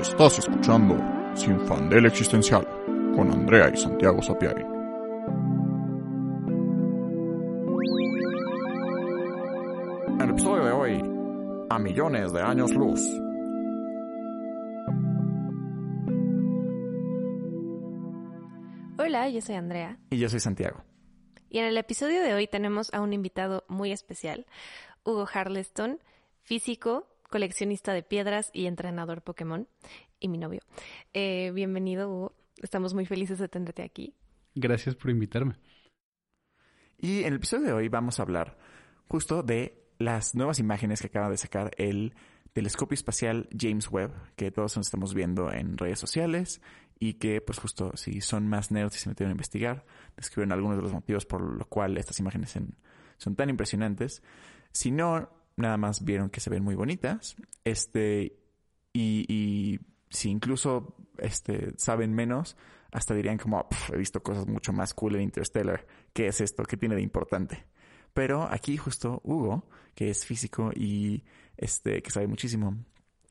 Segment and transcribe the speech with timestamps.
[0.00, 0.94] Estás escuchando
[1.34, 2.66] Sin Fandel Existencial
[3.14, 4.62] con Andrea y Santiago Sapiari.
[10.08, 11.02] En el episodio de hoy,
[11.70, 13.00] a millones de años luz.
[18.98, 19.98] Hola, yo soy Andrea.
[20.10, 20.84] Y yo soy Santiago.
[21.48, 24.44] Y en el episodio de hoy tenemos a un invitado muy especial,
[25.04, 26.00] Hugo Harleston,
[26.42, 29.68] físico, coleccionista de piedras y entrenador Pokémon,
[30.20, 30.60] y mi novio.
[31.12, 32.32] Eh, bienvenido, Hugo.
[32.62, 34.14] Estamos muy felices de tenerte aquí.
[34.54, 35.56] Gracias por invitarme.
[36.98, 38.56] Y en el episodio de hoy vamos a hablar
[39.08, 42.14] justo de las nuevas imágenes que acaba de sacar el
[42.52, 46.62] telescopio espacial James Webb, que todos nos estamos viendo en redes sociales
[46.98, 49.84] y que, pues justo, si son más nerds y se metieron a investigar,
[50.16, 52.58] describen algunos de los motivos por los cuales estas imágenes
[53.18, 54.22] son tan impresionantes.
[54.72, 58.38] Si no, nada más vieron que se ven muy bonitas, este,
[58.92, 62.56] y, y si incluso este, saben menos,
[62.92, 66.62] hasta dirían como, he visto cosas mucho más cool en Interstellar, ¿qué es esto?
[66.64, 67.66] ¿Qué tiene de importante?
[68.14, 71.22] Pero aquí justo Hugo, que es físico y
[71.56, 72.74] este, que sabe muchísimo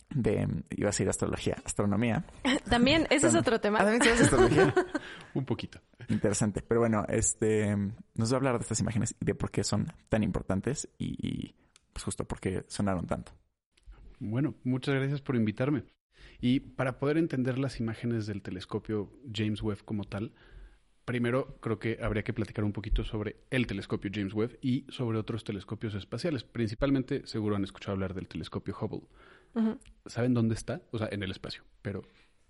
[0.10, 2.24] de, iba a decir astrología, astronomía.
[2.70, 3.80] También, ese es otro tema.
[3.80, 4.74] Ah, ¿También sabes astrología?
[5.34, 5.80] Un poquito.
[6.10, 6.62] Interesante.
[6.62, 7.76] Pero bueno, este,
[8.14, 11.28] nos va a hablar de estas imágenes y de por qué son tan importantes y,
[11.28, 11.56] y
[11.96, 13.32] pues justo por qué sonaron tanto.
[14.20, 15.86] Bueno, muchas gracias por invitarme.
[16.42, 20.34] Y para poder entender las imágenes del telescopio James Webb como tal,
[21.06, 25.18] primero creo que habría que platicar un poquito sobre el telescopio James Webb y sobre
[25.18, 26.44] otros telescopios espaciales.
[26.44, 29.08] Principalmente, seguro han escuchado hablar del telescopio Hubble.
[30.06, 30.82] ¿Saben dónde está?
[30.92, 32.02] O sea, en el espacio, pero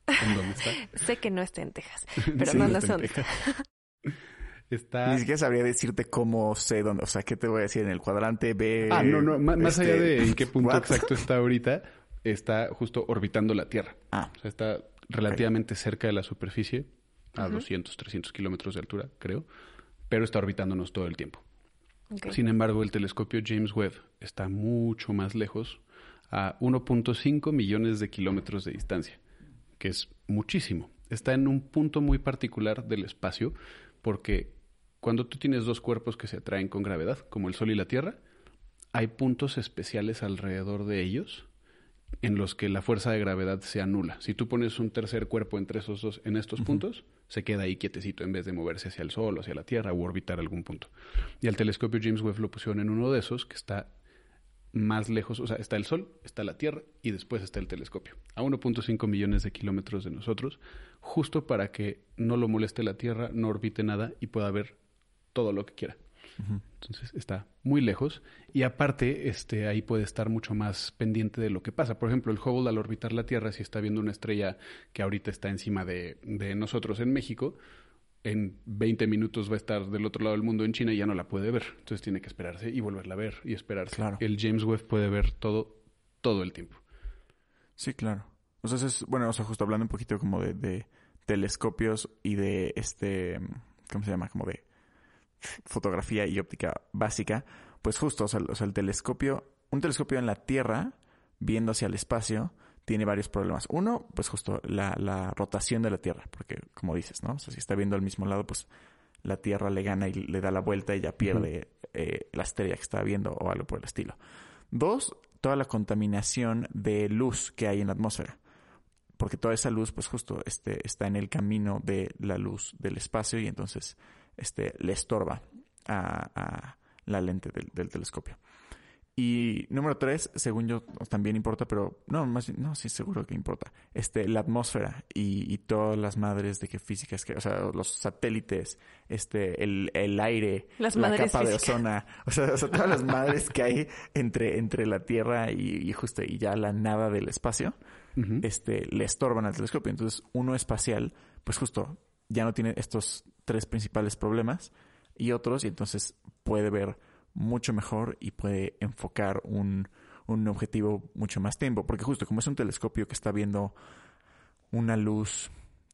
[0.07, 0.71] ¿en dónde está?
[1.05, 4.15] sé que no está en Texas, pero Sí, no, no no está sé en dónde
[4.69, 5.13] está.
[5.13, 7.83] Ni siquiera sabría decirte cómo sé dónde, o sea, ¿qué te voy a decir?
[7.83, 8.89] En el cuadrante B.
[8.91, 10.77] Ah, no, no, má- más este, allá de en qué punto what?
[10.77, 11.83] exacto está ahorita,
[12.23, 13.95] está justo orbitando la Tierra.
[14.11, 16.85] Ah, O sea, está relativamente cerca de la superficie,
[17.35, 19.45] a 200, 300 kilómetros de altura, creo,
[20.09, 21.41] pero está orbitándonos todo el tiempo.
[22.31, 25.79] Sin embargo, el telescopio James Webb está mucho más lejos,
[26.31, 29.19] a 1.5 millones de kilómetros de distancia,
[29.77, 30.89] que es muchísimo.
[31.09, 33.53] Está en un punto muy particular del espacio,
[34.01, 34.51] porque
[35.05, 37.85] cuando tú tienes dos cuerpos que se atraen con gravedad, como el Sol y la
[37.85, 38.15] Tierra,
[38.91, 41.45] hay puntos especiales alrededor de ellos
[42.23, 44.19] en los que la fuerza de gravedad se anula.
[44.19, 47.75] Si tú pones un tercer cuerpo entre esos dos, en estos puntos, se queda ahí
[47.75, 50.63] quietecito en vez de moverse hacia el Sol o hacia la Tierra o orbitar algún
[50.63, 50.89] punto.
[51.39, 53.91] Y al telescopio James Webb lo pusieron en uno de esos que está
[54.73, 58.15] más lejos, o sea, está el Sol, está la Tierra y después está el telescopio,
[58.33, 60.59] a 1.5 millones de kilómetros de nosotros,
[60.99, 64.83] justo para que no lo moleste la Tierra, no orbite nada y pueda ver
[65.35, 65.97] todo lo que quiera.
[66.81, 71.61] Entonces está muy lejos y aparte este ahí puede estar mucho más pendiente de lo
[71.61, 71.99] que pasa.
[71.99, 74.57] Por ejemplo, el Hubble al orbitar la Tierra, si está viendo una estrella
[74.91, 77.57] que ahorita está encima de, de nosotros en México,
[78.23, 81.05] en 20 minutos va a estar del otro lado del mundo en China y ya
[81.05, 81.63] no la puede ver.
[81.79, 83.95] Entonces tiene que esperarse y volverla a ver y esperarse.
[83.95, 84.17] Claro.
[84.19, 85.83] El James Webb puede ver todo
[86.21, 86.75] todo el tiempo.
[87.75, 88.25] sí, claro.
[88.61, 90.87] O sea, es, bueno, o sea, justo hablando un poquito como de, de
[91.27, 93.39] telescopios y de este,
[93.91, 94.27] ¿cómo se llama?
[94.29, 94.63] Como de
[95.65, 97.45] fotografía y óptica básica,
[97.81, 100.93] pues justo, o sea, o sea, el telescopio, un telescopio en la Tierra,
[101.39, 102.53] viendo hacia el espacio,
[102.85, 103.65] tiene varios problemas.
[103.69, 107.33] Uno, pues justo la, la rotación de la Tierra, porque como dices, ¿no?
[107.33, 108.67] O sea, si está viendo al mismo lado, pues
[109.23, 112.75] la Tierra le gana y le da la vuelta y ya pierde eh, la estrella
[112.75, 114.17] que está viendo o algo por el estilo.
[114.69, 118.37] Dos, toda la contaminación de luz que hay en la atmósfera.
[119.17, 122.97] Porque toda esa luz, pues justo este, está en el camino de la luz del
[122.97, 123.97] espacio y entonces
[124.37, 125.41] este, le estorba
[125.87, 128.37] a, a la lente del, del telescopio.
[129.17, 133.33] Y número tres, según yo, también importa, pero no, más bien- no, sí, seguro que
[133.33, 133.71] importa.
[133.93, 137.87] Este, la atmósfera y, y todas las madres de que físicas que, o sea, los
[137.95, 142.69] satélites, este, el, el aire, Las la madres capa de ozono, o sea, o sea,
[142.69, 146.73] todas las madres que hay entre, entre la Tierra y, y justo y ya la
[146.73, 147.73] nada del espacio,
[148.41, 149.91] este, le estorban al telescopio.
[149.91, 151.13] Entonces, uno espacial,
[151.45, 151.97] pues justo
[152.27, 154.71] ya no tiene estos tres principales problemas
[155.15, 156.97] y otros, y entonces puede ver
[157.33, 159.87] mucho mejor y puede enfocar un,
[160.25, 161.85] un objetivo mucho más tiempo.
[161.85, 163.73] Porque justo como es un telescopio que está viendo
[164.71, 165.51] una luz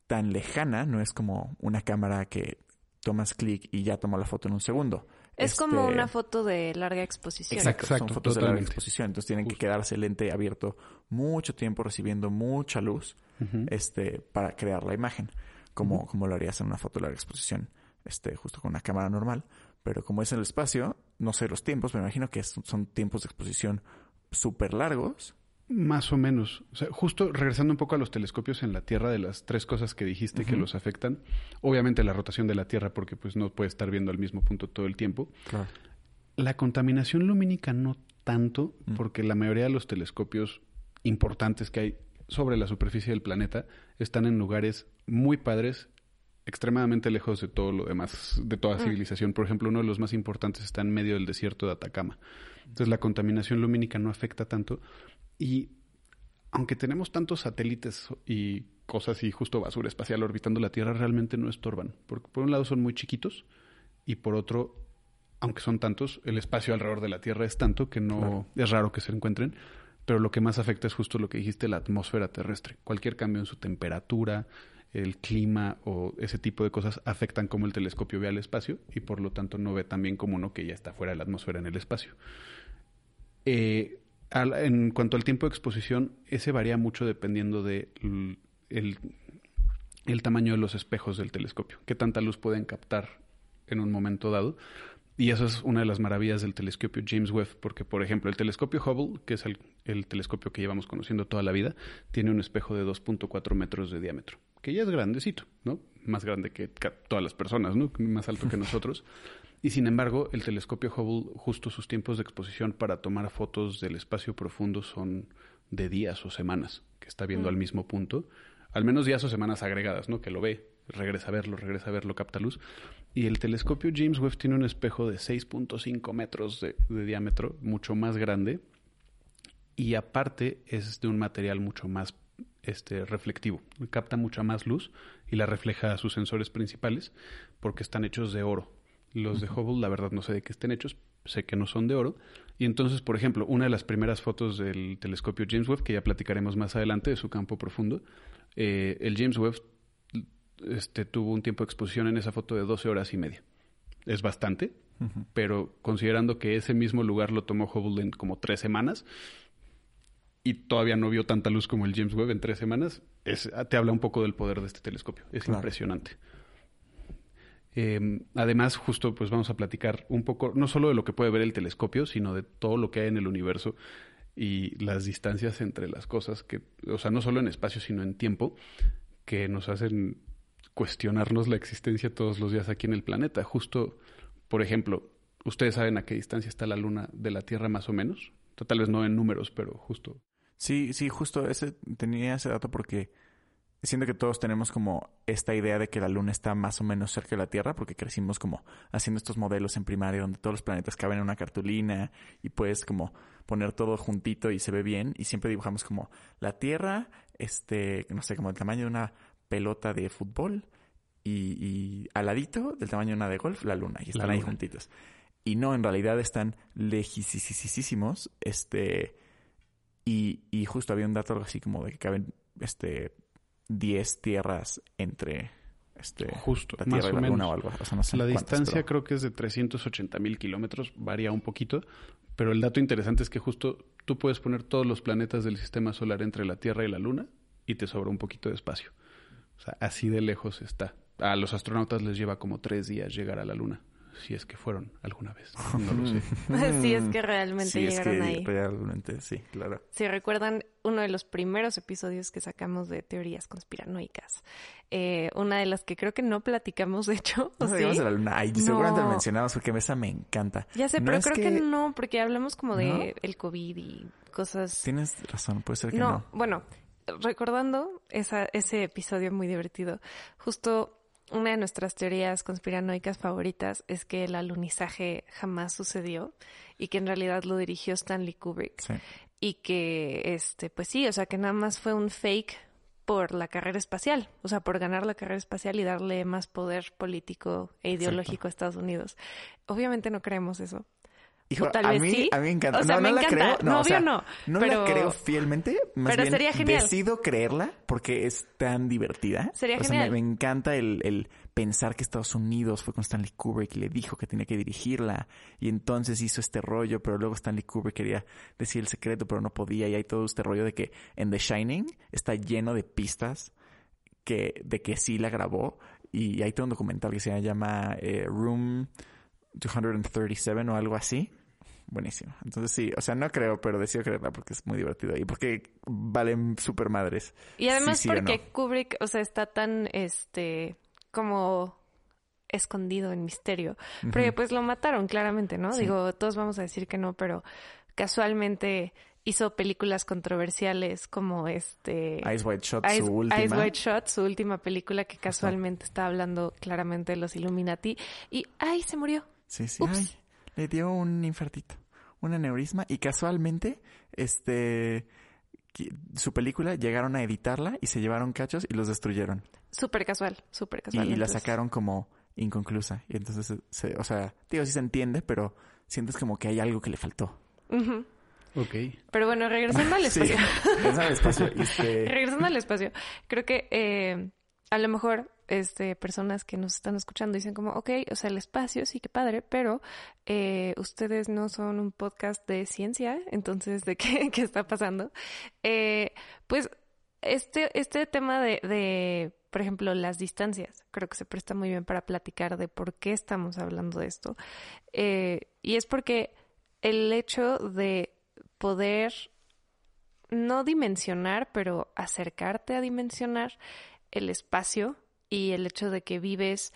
[0.08, 2.60] tan lejana, no es como una cámara que
[3.02, 5.08] tomas clic y ya toma la foto en un segundo.
[5.38, 7.58] Es como Este, una foto de larga exposición.
[7.58, 9.08] Exacto, son Exacto, fotos de larga exposición.
[9.08, 10.78] Entonces tienen que quedarse el lente abierto
[11.10, 13.16] mucho tiempo recibiendo mucha luz
[13.70, 15.32] este, para crear la imagen,
[15.74, 17.70] como, como lo harías en una foto de larga exposición,
[18.06, 19.44] este, justo con una cámara normal.
[19.84, 23.24] Pero como es en el espacio, no sé los tiempos, me imagino que son tiempos
[23.24, 23.82] de exposición
[24.32, 25.36] súper largos
[25.68, 26.64] Más o menos.
[26.74, 29.66] O sea, justo regresando un poco a los telescopios en la Tierra, de las tres
[29.66, 31.20] cosas que dijiste que los afectan,
[31.62, 34.68] obviamente la rotación de la Tierra, porque pues no puede estar viendo al mismo punto
[34.68, 35.30] todo el tiempo.
[35.50, 35.68] Claro.
[36.36, 40.62] La contaminación lumínica no tanto, porque la mayoría de los telescopios
[41.04, 41.98] importantes que hay
[42.32, 43.66] sobre la superficie del planeta
[44.00, 45.90] están en lugares muy padres,
[46.46, 48.80] extremadamente lejos de todo lo demás, de toda Mm.
[48.80, 49.34] civilización.
[49.34, 52.18] Por ejemplo, uno de los más importantes está en medio del desierto de Atacama.
[52.64, 54.80] Entonces la contaminación lumínica no afecta tanto
[55.38, 55.70] y
[56.52, 61.50] aunque tenemos tantos satélites y cosas y justo basura espacial orbitando la Tierra, realmente no
[61.50, 61.96] estorban.
[62.08, 63.46] Porque por un lado son muy chiquitos
[64.06, 64.76] y por otro,
[65.42, 68.46] aunque son tantos, el espacio alrededor de la Tierra es tanto que no Claro.
[68.56, 69.56] es raro que se encuentren.
[70.06, 72.78] Pero lo que más afecta es justo lo que dijiste, la atmósfera terrestre.
[72.84, 74.48] Cualquier cambio en su temperatura,
[74.94, 79.00] el clima o ese tipo de cosas afectan cómo el telescopio ve al espacio y
[79.00, 81.24] por lo tanto no ve tan bien como uno que ya está fuera de la
[81.24, 82.14] atmósfera en el espacio.
[83.46, 84.00] Eh,
[84.32, 87.90] en cuanto al tiempo de exposición, ese varía mucho dependiendo de
[88.70, 93.22] el tamaño de los espejos del telescopio, qué tanta luz pueden captar
[93.68, 94.58] en un momento dado.
[95.22, 98.36] Y eso es una de las maravillas del telescopio James Webb, porque, por ejemplo, el
[98.36, 101.76] telescopio Hubble, que es el, el telescopio que llevamos conociendo toda la vida,
[102.10, 105.80] tiene un espejo de 2.4 metros de diámetro, que ya es grandecito, ¿no?
[106.04, 107.92] Más grande que todas las personas, ¿no?
[108.00, 109.04] Más alto que nosotros.
[109.62, 113.96] Y sin embargo, el telescopio Hubble, justo sus tiempos de exposición para tomar fotos del
[113.96, 115.28] espacio profundo son
[115.70, 117.54] de días o semanas, que está viendo Mm.
[117.54, 118.28] al mismo punto.
[118.72, 120.20] Al menos días o semanas agregadas, ¿no?
[120.20, 122.60] Que lo ve, regresa a verlo, regresa a verlo, capta luz.
[123.14, 127.96] Y el telescopio James Webb tiene un espejo de 6.5 metros de, de diámetro, mucho
[127.96, 128.60] más grande.
[129.76, 132.14] Y aparte es de un material mucho más
[132.64, 133.62] este, reflectivo.
[133.90, 134.92] Capta mucha más luz
[135.30, 137.12] y la refleja a sus sensores principales
[137.60, 138.72] porque están hechos de oro.
[139.14, 140.96] Los de Hubble, la verdad, no sé de qué estén hechos,
[141.26, 142.16] sé que no son de oro.
[142.58, 146.04] Y entonces, por ejemplo, una de las primeras fotos del telescopio James Webb, que ya
[146.04, 148.02] platicaremos más adelante de su campo profundo,
[148.56, 149.62] eh, el James Webb
[150.70, 153.44] este, tuvo un tiempo de exposición en esa foto de 12 horas y media.
[154.06, 154.72] Es bastante,
[155.34, 159.06] pero considerando que ese mismo lugar lo tomó Hubble en como tres semanas
[160.44, 163.78] y todavía no vio tanta luz como el James Webb en tres semanas, es, te
[163.78, 165.26] habla un poco del poder de este telescopio.
[165.32, 165.60] Es Claro.
[165.60, 166.12] impresionante.
[167.76, 171.32] Eh, además, justo pues vamos a platicar un poco, no solo de lo que puede
[171.32, 173.76] ver el telescopio, sino de todo lo que hay en el universo
[174.36, 178.16] y las distancias entre las cosas, que, o sea, no solo en espacio, sino en
[178.16, 178.56] tiempo,
[179.26, 180.18] que nos hacen
[180.74, 183.44] cuestionarnos la existencia todos los días aquí en el planeta.
[183.44, 183.98] Justo,
[184.48, 185.12] por ejemplo,
[185.46, 188.32] ustedes saben a qué distancia está la Luna de la Tierra más o menos.
[188.56, 190.22] Tal vez no en números, pero justo.
[190.58, 193.12] Sí, sí, justo ese tenía ese dato porque
[193.82, 197.12] siento que todos tenemos como esta idea de que la luna está más o menos
[197.12, 200.62] cerca de la Tierra porque crecimos como haciendo estos modelos en primaria donde todos los
[200.62, 202.12] planetas caben en una cartulina
[202.44, 203.12] y puedes como
[203.48, 207.10] poner todo juntito y se ve bien y siempre dibujamos como la Tierra,
[207.40, 209.14] este, no sé, como el tamaño de una
[209.52, 210.64] pelota de fútbol
[211.24, 211.32] y,
[211.64, 214.48] y al ladito del tamaño de una de golf, la luna y están ahí luna.
[214.48, 214.90] juntitos.
[215.44, 219.16] Y no, en realidad están lejísimos, este,
[220.06, 223.14] y, y justo había un dato algo así como de que caben, este,
[223.68, 225.52] 10 tierras entre,
[225.96, 227.72] este, Justo, la más Tierra y la Luna o algo.
[227.80, 231.32] O sea, no sé La distancia pero- creo que es de 380 mil kilómetros, varía
[231.32, 231.82] un poquito,
[232.36, 235.94] pero el dato interesante es que justo tú puedes poner todos los planetas del sistema
[235.94, 237.28] solar entre la Tierra y la Luna
[237.66, 238.92] y te sobra un poquito de espacio.
[239.62, 240.96] O sea, así de lejos está.
[241.20, 243.80] A los astronautas les lleva como tres días llegar a la Luna,
[244.26, 245.54] si es que fueron alguna vez.
[245.78, 246.82] No lo sé.
[246.82, 248.44] Si es que realmente Sí, es llegaron que ahí.
[248.44, 249.84] realmente, sí, claro.
[249.92, 254.44] Si recuerdan uno de los primeros episodios que sacamos de teorías conspiranoicas,
[254.90, 257.84] eh, una de las que creo que no platicamos, de hecho, ¿o No sí?
[257.84, 258.32] de la luna.
[258.38, 259.12] Ay, seguramente lo No.
[259.12, 260.66] mencionamos porque esa me encanta.
[260.74, 261.42] Ya sé, No pero creo que...
[261.44, 263.04] que- no, porque hablamos como de ¿No?
[263.22, 264.82] el COVID y cosas...
[264.82, 266.26] Tienes razón, puede ser que no, no.
[266.34, 266.64] bueno,
[267.20, 270.00] recordando esa, ese episodio muy divertido,
[270.38, 270.98] justo
[271.32, 276.34] una de nuestras teorías conspiranoicas favoritas es que el alunizaje jamás sucedió
[276.78, 278.94] y que en realidad lo dirigió Stanley Kubrick Sí.
[279.40, 282.58] y que este pues sí, o sea, que nada más fue un fake
[283.06, 286.94] por la carrera espacial, o sea, por ganar la carrera espacial y darle más poder
[286.98, 289.18] político e ideológico a Estados Unidos.
[289.68, 290.86] Obviamente no creemos eso.
[291.52, 292.30] Hijo, tal a vez mí, sí.
[292.32, 292.80] a mí me encanta.
[292.80, 293.36] O sea, no, me no la encanta.
[293.58, 293.58] creo.
[293.64, 294.24] No, No, o sea, no.
[294.48, 295.78] No Pero- la creo fielmente.
[295.96, 296.82] Más pero bien sería genial.
[296.82, 299.52] decido creerla porque es tan divertida.
[299.54, 300.12] Sería o sea, genial.
[300.12, 303.90] Me, me encanta el, el pensar que Estados Unidos fue con Stanley Kubrick y le
[303.90, 305.28] dijo que tenía que dirigirla.
[305.60, 308.24] Y entonces hizo este rollo, pero luego Stanley Kubrick quería
[308.58, 309.88] decir el secreto, pero no podía.
[309.90, 313.52] Y hay todo este rollo de que en The Shining está lleno de pistas
[314.24, 315.78] que, de que sí la grabó.
[316.14, 318.88] Y hay todo un documental que se llama eh, Room
[319.54, 321.30] 237 o algo así.
[321.92, 322.34] Buenísimo.
[322.44, 325.62] Entonces sí, o sea, no creo, pero decido creerla porque es muy divertido y porque
[325.86, 327.36] valen super madres.
[327.60, 328.54] Y además Sí, sí o porque no.
[328.54, 330.78] Kubrick, o sea, está tan, este,
[331.12, 331.78] como
[332.48, 333.78] escondido en misterio.
[334.02, 334.36] Porque Ujú.
[334.36, 335.72] pues lo mataron claramente, ¿no?
[335.74, 335.82] Sí.
[335.82, 337.44] Digo, todos vamos a decir que no, pero
[337.96, 338.94] casualmente
[339.24, 342.22] hizo películas controversiales como este...
[342.34, 343.40] Ice White Shot, su última.
[343.40, 347.98] Eyes Wide Shut, su última película que casualmente está hablando claramente de los Illuminati.
[348.32, 348.82] Y ¡ay!
[348.82, 349.24] se murió.
[349.46, 349.84] Sí, sí.
[349.84, 349.98] Ups.
[349.98, 350.21] Ay,
[350.62, 351.76] le dio un infartito,
[352.22, 353.80] un aneurisma y casualmente,
[354.12, 355.08] este,
[356.16, 359.44] su película llegaron a editarla y se llevaron cachos y los destruyeron.
[359.72, 361.10] Súper casual, súper casual.
[361.10, 363.04] y la sacaron como inconclusa.
[363.10, 365.56] Y entonces, se- o sea, digo, sí se entiende, pero
[365.88, 367.40] sientes como que hay algo que le faltó.
[367.70, 368.06] Ujú.
[368.56, 368.76] Ok.
[369.12, 370.38] Pero bueno, regresando al Sí, espacio.
[370.76, 371.46] regresando al espacio.
[371.56, 372.92] Este, Regresando al espacio,
[373.28, 374.30] creo que eh,
[374.72, 378.38] a lo mejor este, personas que nos están escuchando dicen como, ok, o sea, el
[378.38, 379.82] espacio sí que padre, pero
[380.26, 385.12] eh, ustedes no son un podcast de ciencia, entonces, ¿de qué, qué está pasando?
[385.62, 386.14] Eh,
[386.48, 386.70] pues
[387.22, 391.84] este, este tema de, de, por ejemplo, las distancias, creo que se presta muy bien
[391.84, 394.38] para platicar de por qué estamos hablando de esto.
[394.94, 396.34] Eh, y es porque
[396.82, 398.14] el hecho de
[398.58, 399.14] poder
[400.30, 403.60] no dimensionar, pero acercarte a dimensionar
[404.12, 404.96] el espacio
[405.30, 406.74] y el hecho de que vives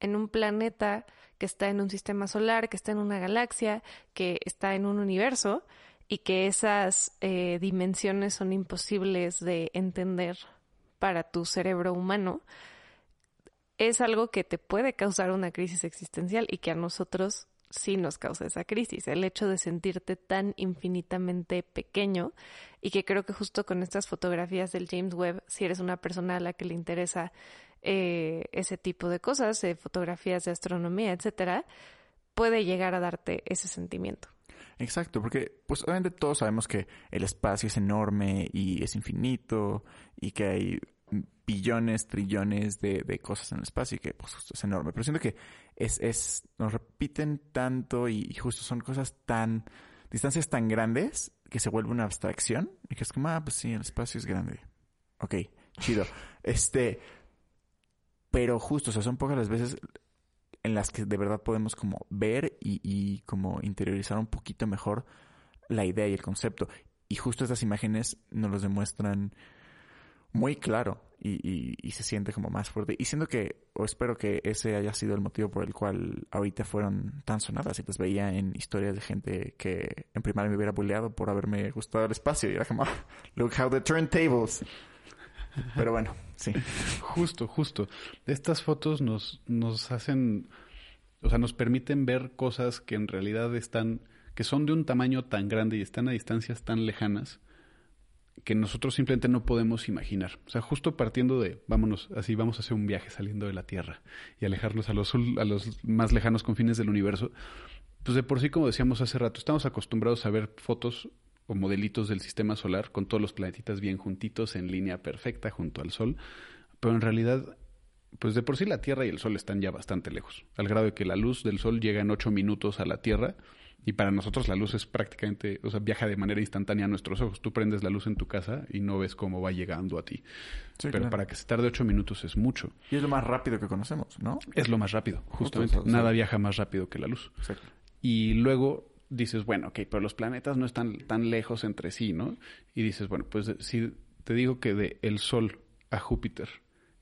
[0.00, 1.06] en un planeta
[1.38, 3.82] que está en un sistema solar, que está en una galaxia,
[4.14, 5.64] que está en un universo
[6.08, 10.38] y que esas eh, dimensiones son imposibles de entender
[10.98, 12.40] para tu cerebro humano,
[13.78, 18.18] es algo que te puede causar una crisis existencial y que a nosotros sí nos
[18.18, 22.32] causa esa crisis, el hecho de sentirte tan infinitamente pequeño
[22.80, 26.36] y que creo que justo con estas fotografías del James Webb, si eres una persona
[26.36, 27.32] a la que le interesa
[27.82, 31.64] eh, ese tipo de cosas, eh, fotografías de astronomía, etcétera,
[32.34, 34.28] puede llegar a darte ese sentimiento.
[34.78, 39.84] Exacto, porque pues obviamente todos sabemos que el espacio es enorme y es infinito
[40.20, 40.80] y que hay
[41.46, 44.92] billones, trillones de, de cosas en el espacio y que pues justo es enorme.
[44.92, 45.36] Pero siento que
[45.76, 49.64] es, es, nos repiten tanto y, y justo son cosas tan,
[50.10, 53.72] distancias tan grandes que se vuelve una abstracción y que es como, ah, pues sí,
[53.72, 54.60] el espacio es grande.
[55.18, 55.34] Ok,
[55.78, 56.04] chido.
[56.42, 57.00] este,
[58.30, 59.76] pero justo, o sea, son pocas las veces
[60.62, 65.06] en las que de verdad podemos como ver y, y como interiorizar un poquito mejor
[65.68, 66.68] la idea y el concepto.
[67.08, 69.32] Y justo estas imágenes nos los demuestran
[70.36, 72.94] muy claro y, se siente como más fuerte.
[72.98, 76.64] Y siento que, o espero que ese haya sido el motivo por el cual ahorita
[76.64, 80.72] fueron tan sonadas y las veía en historias de gente que en primaria me hubiera
[80.72, 82.50] bulleado por haberme gustado el espacio.
[82.50, 82.88] Y era como, "Ah,
[83.34, 84.64] look how the turntables.
[85.74, 86.52] Pero bueno, sí.
[87.00, 87.88] Justo, justo.
[88.26, 90.48] Estas fotos nos, nos hacen,
[91.22, 94.02] o sea, nos permiten ver cosas que en realidad están,
[94.34, 97.40] que son de un tamaño tan grande y están a distancias tan lejanas
[98.44, 100.38] que nosotros simplemente no podemos imaginar.
[100.46, 103.64] O sea, justo partiendo de, vámonos, así vamos a hacer un viaje saliendo de la
[103.64, 104.02] Tierra
[104.40, 107.32] y alejarnos a los, a los más lejanos confines del universo.
[108.02, 111.08] Pues de por sí, como decíamos hace rato, estamos acostumbrados a ver fotos
[111.46, 115.80] o modelitos del sistema solar con todos los planetitas bien juntitos en línea perfecta junto
[115.80, 116.16] al Sol,
[116.80, 117.56] pero en realidad,
[118.18, 120.86] pues de por sí la Tierra y el Sol están ya bastante lejos, al grado
[120.86, 123.36] de que la luz del Sol llega en ocho minutos a la Tierra
[123.86, 127.20] y para nosotros la luz es prácticamente, o sea, viaja de manera instantánea a nuestros
[127.20, 127.40] ojos.
[127.40, 130.24] Tú prendes la luz en tu casa y no ves cómo va llegando a ti.
[130.76, 131.10] Sí, pero claro.
[131.10, 132.72] para que se tarde ocho minutos es mucho.
[132.90, 134.40] Y es lo más rápido que conocemos, ¿no?
[134.56, 135.78] Es lo más rápido, justamente.
[135.84, 136.16] Nada sí.
[136.16, 137.30] viaja más rápido que la luz.
[137.38, 137.68] Exacto.
[138.02, 142.36] Y luego dices, bueno, ok, pero los planetas no están tan lejos entre sí, ¿no?
[142.74, 146.48] Y dices, bueno, pues si te digo que de el Sol a Júpiter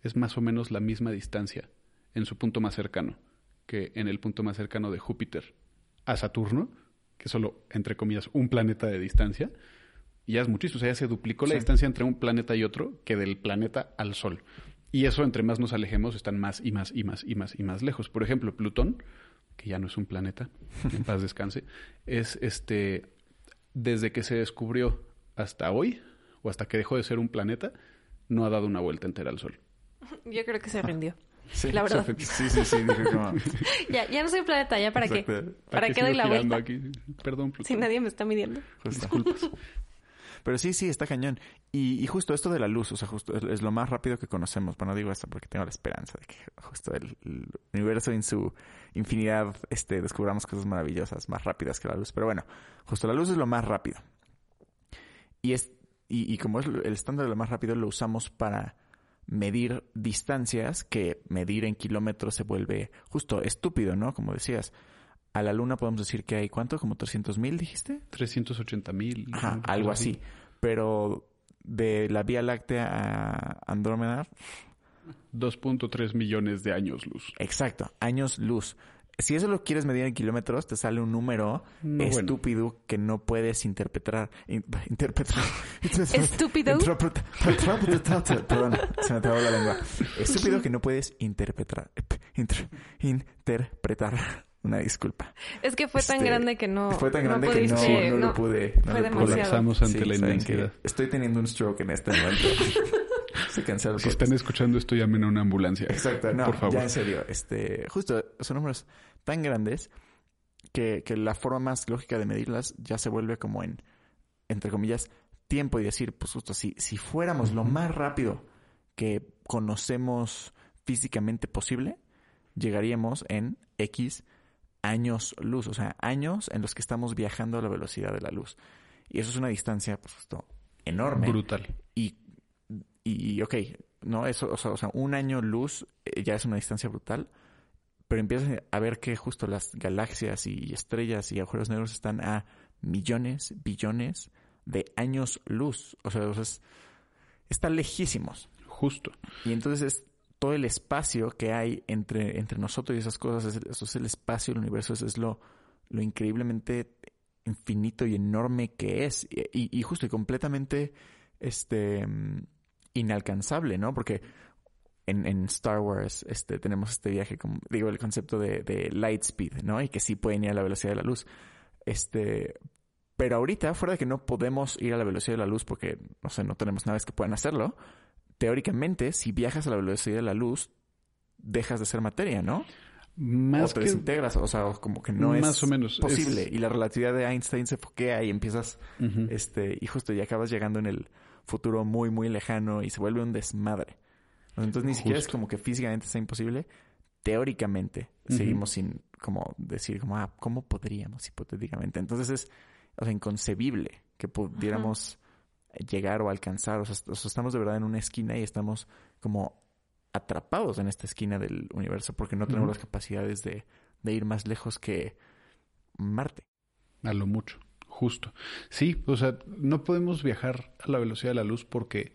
[0.02, 1.70] es más o menos la misma distancia
[2.14, 3.16] en su punto más cercano
[3.66, 5.54] que en el punto más cercano de Júpiter
[6.06, 6.70] a Saturno,
[7.18, 9.50] que es solo, entre comillas, un planeta de distancia,
[10.26, 10.78] y ya es muchísimo.
[10.78, 11.56] O sea, ya se duplicó la Sí.
[11.58, 14.42] distancia entre un planeta y otro que del planeta al Sol.
[14.92, 17.62] Y eso, entre más nos alejemos, están más y más y más y más y
[17.64, 18.08] más lejos.
[18.08, 19.02] Por ejemplo, Plutón,
[19.56, 20.48] que ya no es un planeta,
[20.92, 21.64] en paz descanse,
[22.06, 23.06] es este,
[23.74, 25.02] desde que se descubrió
[25.36, 26.00] hasta hoy,
[26.42, 27.72] o hasta que dejó de ser un planeta,
[28.28, 29.58] no ha dado una vuelta entera al Sol.
[30.24, 31.14] Yo creo que se rindió.
[31.52, 32.06] Sí, La verdad.
[32.18, 32.82] Sí, sí, sí.
[32.82, 33.32] Dije como...
[33.90, 35.22] Ya, ya no soy un planeta, ¿ya para qué?
[35.70, 36.56] ¿Para qué doy la vuelta?
[36.56, 36.80] aquí?
[37.22, 37.52] Perdón.
[37.64, 38.60] Si nadie me está midiendo.
[38.84, 39.50] Disculpas.
[40.42, 41.40] Pero sí, sí, está cañón.
[41.72, 44.18] Y, y justo esto de la luz, o sea, justo es, es lo más rápido
[44.18, 44.76] que conocemos.
[44.76, 48.52] Bueno, digo esto porque tengo la esperanza de que justo el, el universo en su
[48.92, 52.12] infinidad este, descubramos cosas maravillosas, más rápidas que la luz.
[52.12, 52.44] Pero bueno,
[52.84, 53.98] justo la luz es lo más rápido.
[55.40, 55.70] Y, es,
[56.08, 58.76] y, y como es el estándar de lo más rápido, lo usamos para
[59.26, 64.14] medir distancias, que medir en kilómetros se vuelve justo estúpido, ¿no?
[64.14, 64.72] Como decías.
[65.32, 66.78] A la Luna podemos decir que hay, ¿cuánto?
[66.78, 68.00] ¿Como 300 mil, dijiste?
[68.10, 69.26] 380 mil.
[69.32, 70.20] Ajá, algo así.
[70.60, 71.28] Pero
[71.64, 74.28] de la Vía Láctea a Andrómeda,
[75.32, 77.32] 2.3 millones de años luz.
[77.38, 78.76] exacto, años luz.
[79.18, 82.20] Si eso lo quieres medir en kilómetros, te sale un número No, bueno.
[82.20, 84.30] estúpido que no puedes interpretar.
[84.48, 85.42] in- interpretar.
[85.82, 86.78] ¿Estúpido?
[86.78, 87.12] Perdón,
[89.02, 89.76] se me trabó la lengua.
[90.18, 91.90] Estúpido que no puedes interpretar.
[92.34, 92.68] inter-
[93.00, 94.46] interpretar.
[94.62, 95.34] Una disculpa.
[95.62, 96.92] Es que fue tan Este, grande que no.
[96.92, 98.80] Fue tan grande que no, no lo pude.
[98.86, 99.24] No fue lo pude.
[99.32, 100.72] Colapsamos ante Sí, la inmensidad.
[100.82, 102.48] Estoy teniendo un stroke en este momento.
[103.54, 104.22] Se cancela el Si podcast.
[104.22, 105.86] están escuchando esto, llamen a una ambulancia.
[105.88, 106.74] Exacto, no, Por favor.
[106.74, 107.24] ya en serio.
[107.28, 108.84] Este, justo, son números
[109.22, 109.90] tan grandes
[110.72, 113.80] que, que la forma más lógica de medirlas ya se vuelve como en,
[114.48, 115.08] entre comillas,
[115.46, 118.44] tiempo y decir, pues justo, si, si fuéramos lo más rápido
[118.96, 120.52] que conocemos
[120.84, 121.96] físicamente posible,
[122.56, 124.24] llegaríamos en X
[124.82, 128.30] años luz, o sea, años en los que estamos viajando a la velocidad de la
[128.30, 128.56] luz.
[129.08, 130.44] Y eso es una distancia, pues justo,
[130.84, 131.28] enorme.
[131.28, 131.74] Brutal.
[131.94, 132.16] Y,
[133.04, 133.54] y, ok,
[134.02, 137.28] no, eso, o sea, o sea, un año luz eh, ya es una distancia brutal,
[138.08, 142.44] pero empiezas a ver que justo las galaxias y estrellas y agujeros negros están a
[142.80, 144.30] millones, billones
[144.66, 145.96] de años luz.
[146.04, 146.62] O sea, o sea, es-
[147.48, 148.48] están lejísimos.
[148.66, 149.12] Justo.
[149.44, 150.04] Y entonces es
[150.38, 154.04] todo el espacio que hay entre, entre nosotros y esas cosas, es, eso es el
[154.06, 155.40] espacio del universo, eso es lo,
[155.88, 156.96] lo increíblemente
[157.44, 159.26] infinito y enorme que es.
[159.30, 160.92] Y, y- y justo y completamente
[161.40, 162.46] este mm,
[162.94, 163.92] inalcanzable, ¿no?
[163.92, 164.22] Porque
[165.06, 169.22] en, en Star Wars este, tenemos este viaje, como, digo, el concepto de, de light
[169.22, 169.82] speed, ¿no?
[169.82, 171.26] Y que sí pueden ir a la velocidad de la luz.
[171.84, 172.54] Este,
[173.16, 175.98] pero ahorita, fuera de que no podemos ir a la velocidad de la luz porque,
[176.22, 177.76] no sé, no tenemos naves que puedan hacerlo,
[178.38, 180.70] teóricamente, si viajas a la velocidad de la luz,
[181.38, 182.64] dejas de ser materia, ¿no?
[183.16, 183.86] Más o te que...
[183.86, 186.42] desintegras, o sea, como que no es Más o menos, posible.
[186.44, 188.78] es- Y la relatividad de Einstein se foquea y empiezas,
[189.28, 191.08] este, y justo ya acabas llegando en el
[191.46, 193.96] futuro muy, muy lejano y se vuelve un desmadre.
[194.56, 196.66] Entonces ni siquiera es como que físicamente sea imposible.
[197.22, 201.98] Teóricamente seguimos sin como decir como, ah, ¿cómo podríamos hipotéticamente?
[201.98, 202.50] Entonces es
[202.96, 205.18] o sea, inconcebible que pudiéramos
[205.90, 206.80] llegar o alcanzar.
[206.80, 208.86] O sea, est- o sea, estamos de verdad en una esquina y estamos
[209.20, 209.60] como
[210.12, 213.64] atrapados en esta esquina del universo porque no tenemos las capacidades de,
[214.02, 215.16] de ir más lejos que
[215.98, 216.46] Marte.
[217.02, 217.58] A lo mucho,
[217.94, 218.34] justo.
[218.70, 222.12] Sí, o sea, no podemos viajar a la velocidad de la luz porque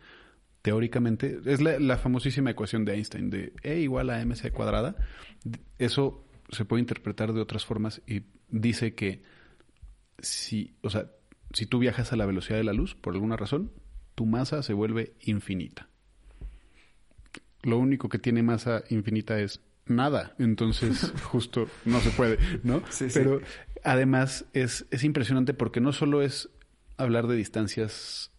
[0.61, 4.97] teóricamente es la, la famosísima ecuación de Einstein de E igual a mc cuadrada.
[5.77, 9.21] Eso se puede interpretar de otras formas y dice que
[10.19, 11.09] si, o sea,
[11.53, 13.71] si tú viajas a la velocidad de la luz por alguna razón,
[14.15, 15.87] tu masa se vuelve infinita.
[17.61, 22.83] Lo único que tiene masa infinita es nada, entonces justo no se puede, ¿no?
[22.89, 23.21] Sí, sí.
[23.83, 26.49] Además es, es impresionante porque no solo es
[26.97, 28.31] hablar de distancias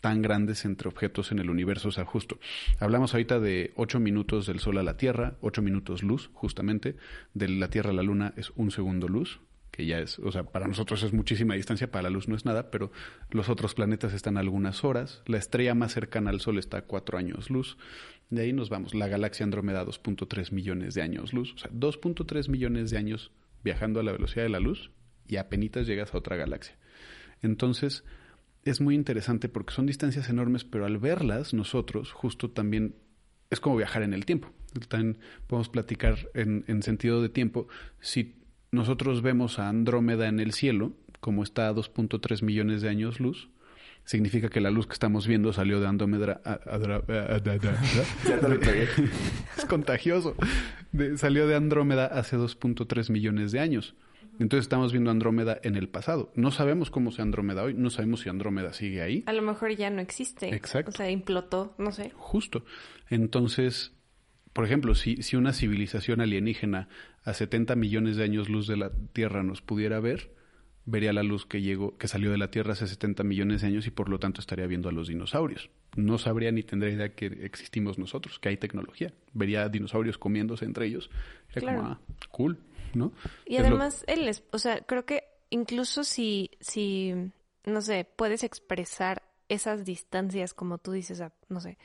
[0.00, 2.38] tan grandes entre objetos en el universo, o sea, justo.
[2.78, 6.96] Hablamos ahorita de 8 minutos del Sol a la Tierra, 8 minutos luz, justamente,
[7.34, 10.44] de la Tierra a la Luna es un segundo luz, que ya es, o sea,
[10.44, 12.90] para nosotros es muchísima distancia, para la luz no es nada, pero
[13.30, 16.82] los otros planetas están a algunas horas, la estrella más cercana al Sol está a
[16.82, 17.76] 4 años luz,
[18.30, 22.48] de ahí nos vamos, la galaxia Andrómeda 2.3 millones de años luz, o sea, 2.3
[22.48, 23.32] millones de años
[23.68, 24.90] viajando a la velocidad de la luz
[25.26, 26.74] y apenas llegas a otra galaxia.
[27.42, 28.02] Entonces,
[28.64, 32.94] es muy interesante porque son distancias enormes, pero al verlas nosotros justo también
[33.50, 34.48] es como viajar en el tiempo.
[34.88, 37.68] También podemos platicar en, en sentido de tiempo.
[38.00, 38.36] Si
[38.70, 43.50] nosotros vemos a Andrómeda en el cielo, como está a 2.3 millones de años luz,
[44.08, 46.40] significa que la luz que estamos viendo salió de Andrómeda.
[49.58, 50.34] es contagioso.
[50.92, 53.94] De- salió de Andrómeda hace 2.3 millones de años.
[54.38, 56.32] Entonces estamos viendo Andrómeda en el pasado.
[56.36, 59.24] No sabemos cómo sea Andrómeda hoy, no sabemos si Andrómeda sigue ahí.
[59.26, 60.54] A lo mejor ya no existe.
[60.54, 60.90] Exacto.
[60.90, 62.10] O sea, implotó, no sé.
[62.16, 62.64] Justo.
[63.10, 63.92] Entonces,
[64.54, 66.88] por ejemplo, si, si una civilización alienígena
[67.24, 70.30] a 70 millones de años luz de la Tierra nos pudiera ver,
[70.90, 73.86] vería la luz que llegó, que salió de la Tierra hace 70 millones de años
[73.86, 75.68] y por lo tanto estaría viendo a los dinosaurios.
[75.96, 79.12] No sabría ni tendría idea que existimos nosotros, que hay tecnología.
[79.34, 81.10] Vería a dinosaurios comiéndose entre ellos.
[81.50, 81.78] Era Claro.
[81.78, 82.58] como, ah, cool,
[82.94, 83.12] ¿no?
[83.44, 87.12] Y Es lo- además, él es, o sea, creo que incluso si, si,
[87.64, 91.76] no sé, puedes expresar esas distancias, como tú dices, a, no sé,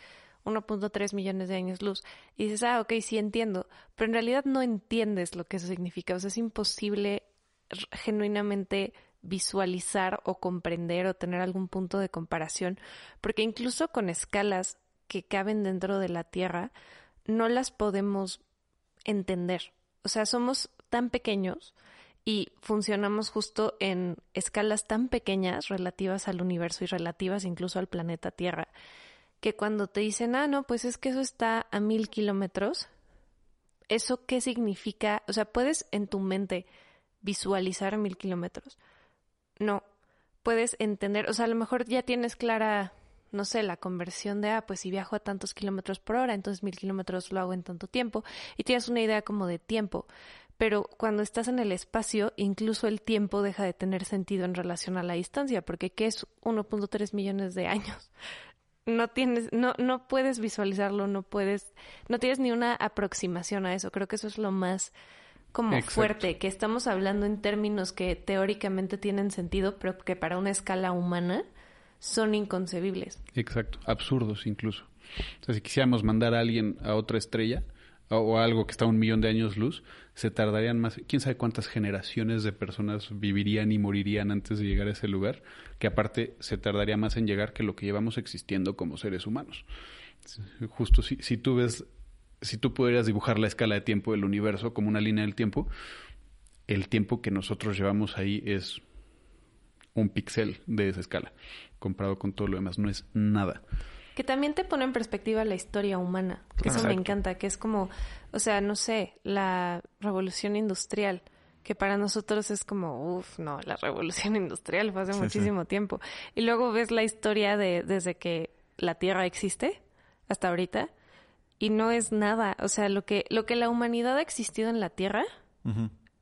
[0.45, 2.03] 1.3 millones de años luz,
[2.37, 6.15] y dices, ah, ok, sí entiendo, pero en realidad no entiendes lo que eso significa,
[6.15, 7.23] o sea, es imposible
[7.91, 12.79] genuinamente visualizar o comprender o tener algún punto de comparación,
[13.21, 16.71] porque incluso con escalas que caben dentro de la Tierra,
[17.25, 18.41] no las podemos
[19.05, 19.73] entender.
[20.03, 21.73] O sea, somos tan pequeños
[22.25, 28.31] y funcionamos justo en escalas tan pequeñas relativas al universo y relativas incluso al planeta
[28.31, 28.67] Tierra,
[29.39, 32.87] que cuando te dicen, ah, no, pues es que eso está a mil kilómetros,
[33.89, 35.23] ¿eso qué significa?
[35.27, 36.65] O sea, puedes en tu mente
[37.23, 38.77] visualizar mil kilómetros.
[39.57, 39.83] No,
[40.43, 42.93] puedes entender, o sea, a lo mejor ya tienes clara,
[43.31, 46.61] no sé, la conversión de, ah, pues si viajo a tantos kilómetros por hora, entonces
[46.61, 48.23] mil kilómetros lo hago en tanto tiempo,
[48.57, 50.05] y tienes una idea como de tiempo.
[50.57, 54.97] Pero cuando estás en el espacio, incluso el tiempo deja de tener sentido en relación
[54.97, 58.11] a la distancia, porque ¿qué es 1.3 millones de años?
[58.85, 61.73] No tienes, no, no puedes visualizarlo, no puedes,
[62.09, 63.91] no tienes ni una aproximación a eso.
[63.91, 64.91] Creo que eso es lo más
[65.53, 70.49] como fuerte, que estamos hablando en términos que teóricamente tienen sentido, pero que para una
[70.49, 71.43] escala humana
[71.99, 73.21] son inconcebibles.
[73.35, 74.83] Exacto, absurdos incluso.
[75.41, 77.63] O sea, si quisiéramos mandar a alguien a otra estrella
[78.09, 79.83] o algo que está a un millón de años luz,
[80.15, 84.87] se tardarían más, quién sabe cuántas generaciones de personas vivirían y morirían antes de llegar
[84.87, 85.43] a ese lugar,
[85.79, 89.65] que aparte se tardaría más en llegar que lo que llevamos existiendo como seres humanos.
[90.69, 91.85] Justo si, si tú ves
[92.43, 95.67] si tú pudieras dibujar la escala de tiempo del universo como una línea del tiempo,
[96.67, 98.81] el tiempo que nosotros llevamos ahí es
[99.93, 101.33] un píxel de esa escala,
[101.79, 103.61] comparado con todo lo demás, no es nada.
[104.15, 107.57] Que también te pone en perspectiva la historia humana, que eso me encanta, que es
[107.57, 107.89] como,
[108.31, 111.23] o sea, no sé, la revolución industrial,
[111.63, 115.99] que para nosotros es como, uff, no, la revolución industrial fue hace muchísimo tiempo.
[116.35, 119.81] Y luego ves la historia de desde que la Tierra existe
[120.27, 120.89] hasta ahorita
[121.59, 122.55] y no es nada.
[122.59, 125.23] O sea, lo que, lo que la humanidad ha existido en la Tierra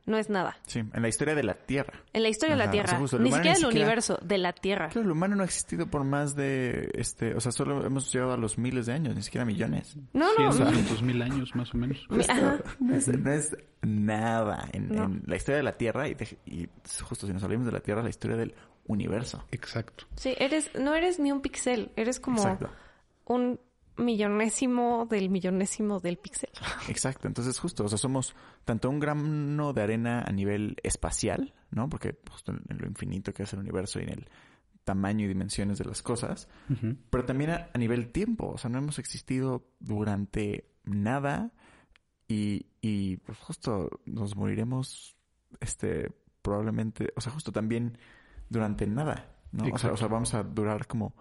[0.06, 0.58] no es nada.
[0.66, 1.94] Sí, en la historia de la Tierra.
[2.14, 3.00] En la historia de la Tierra.
[3.00, 4.90] ni siquiera el universo, de la Tierra.
[4.90, 8.34] Claro, el humano no ha existido por más de, este, o sea, solo hemos llegado
[8.34, 9.96] a los miles de años, ni siquiera millones.
[10.14, 10.54] No, no.
[10.54, 12.06] dos mil años más o menos.
[12.10, 12.20] No,
[12.96, 16.16] es, nada en, la historia de la Tierra y,
[16.46, 16.70] y
[17.02, 18.54] justo si nos hablamos de la Tierra, la historia del
[18.88, 19.46] universo.
[19.52, 20.06] Exacto.
[20.16, 22.58] Sí, eres, no eres ni un pixel, eres como
[23.26, 23.60] un
[24.02, 26.50] millonésimo del millonésimo del píxel.
[26.90, 28.36] Exacto, entonces justo, o sea, somos
[28.66, 31.90] tanto un grano de arena a nivel espacial, ¿no?
[31.90, 34.30] Porque justo en, lo infinito que es el universo y en el
[34.84, 36.50] tamaño y dimensiones de las cosas,
[37.10, 41.52] pero también a, nivel tiempo, o sea, no hemos existido durante nada
[42.28, 45.16] y, y pues justo nos moriremos,
[45.60, 46.12] este,
[46.42, 48.00] probablemente, o sea, justo también
[48.50, 49.66] durante nada, ¿no?
[49.72, 51.14] O sea, o sea, vamos a durar como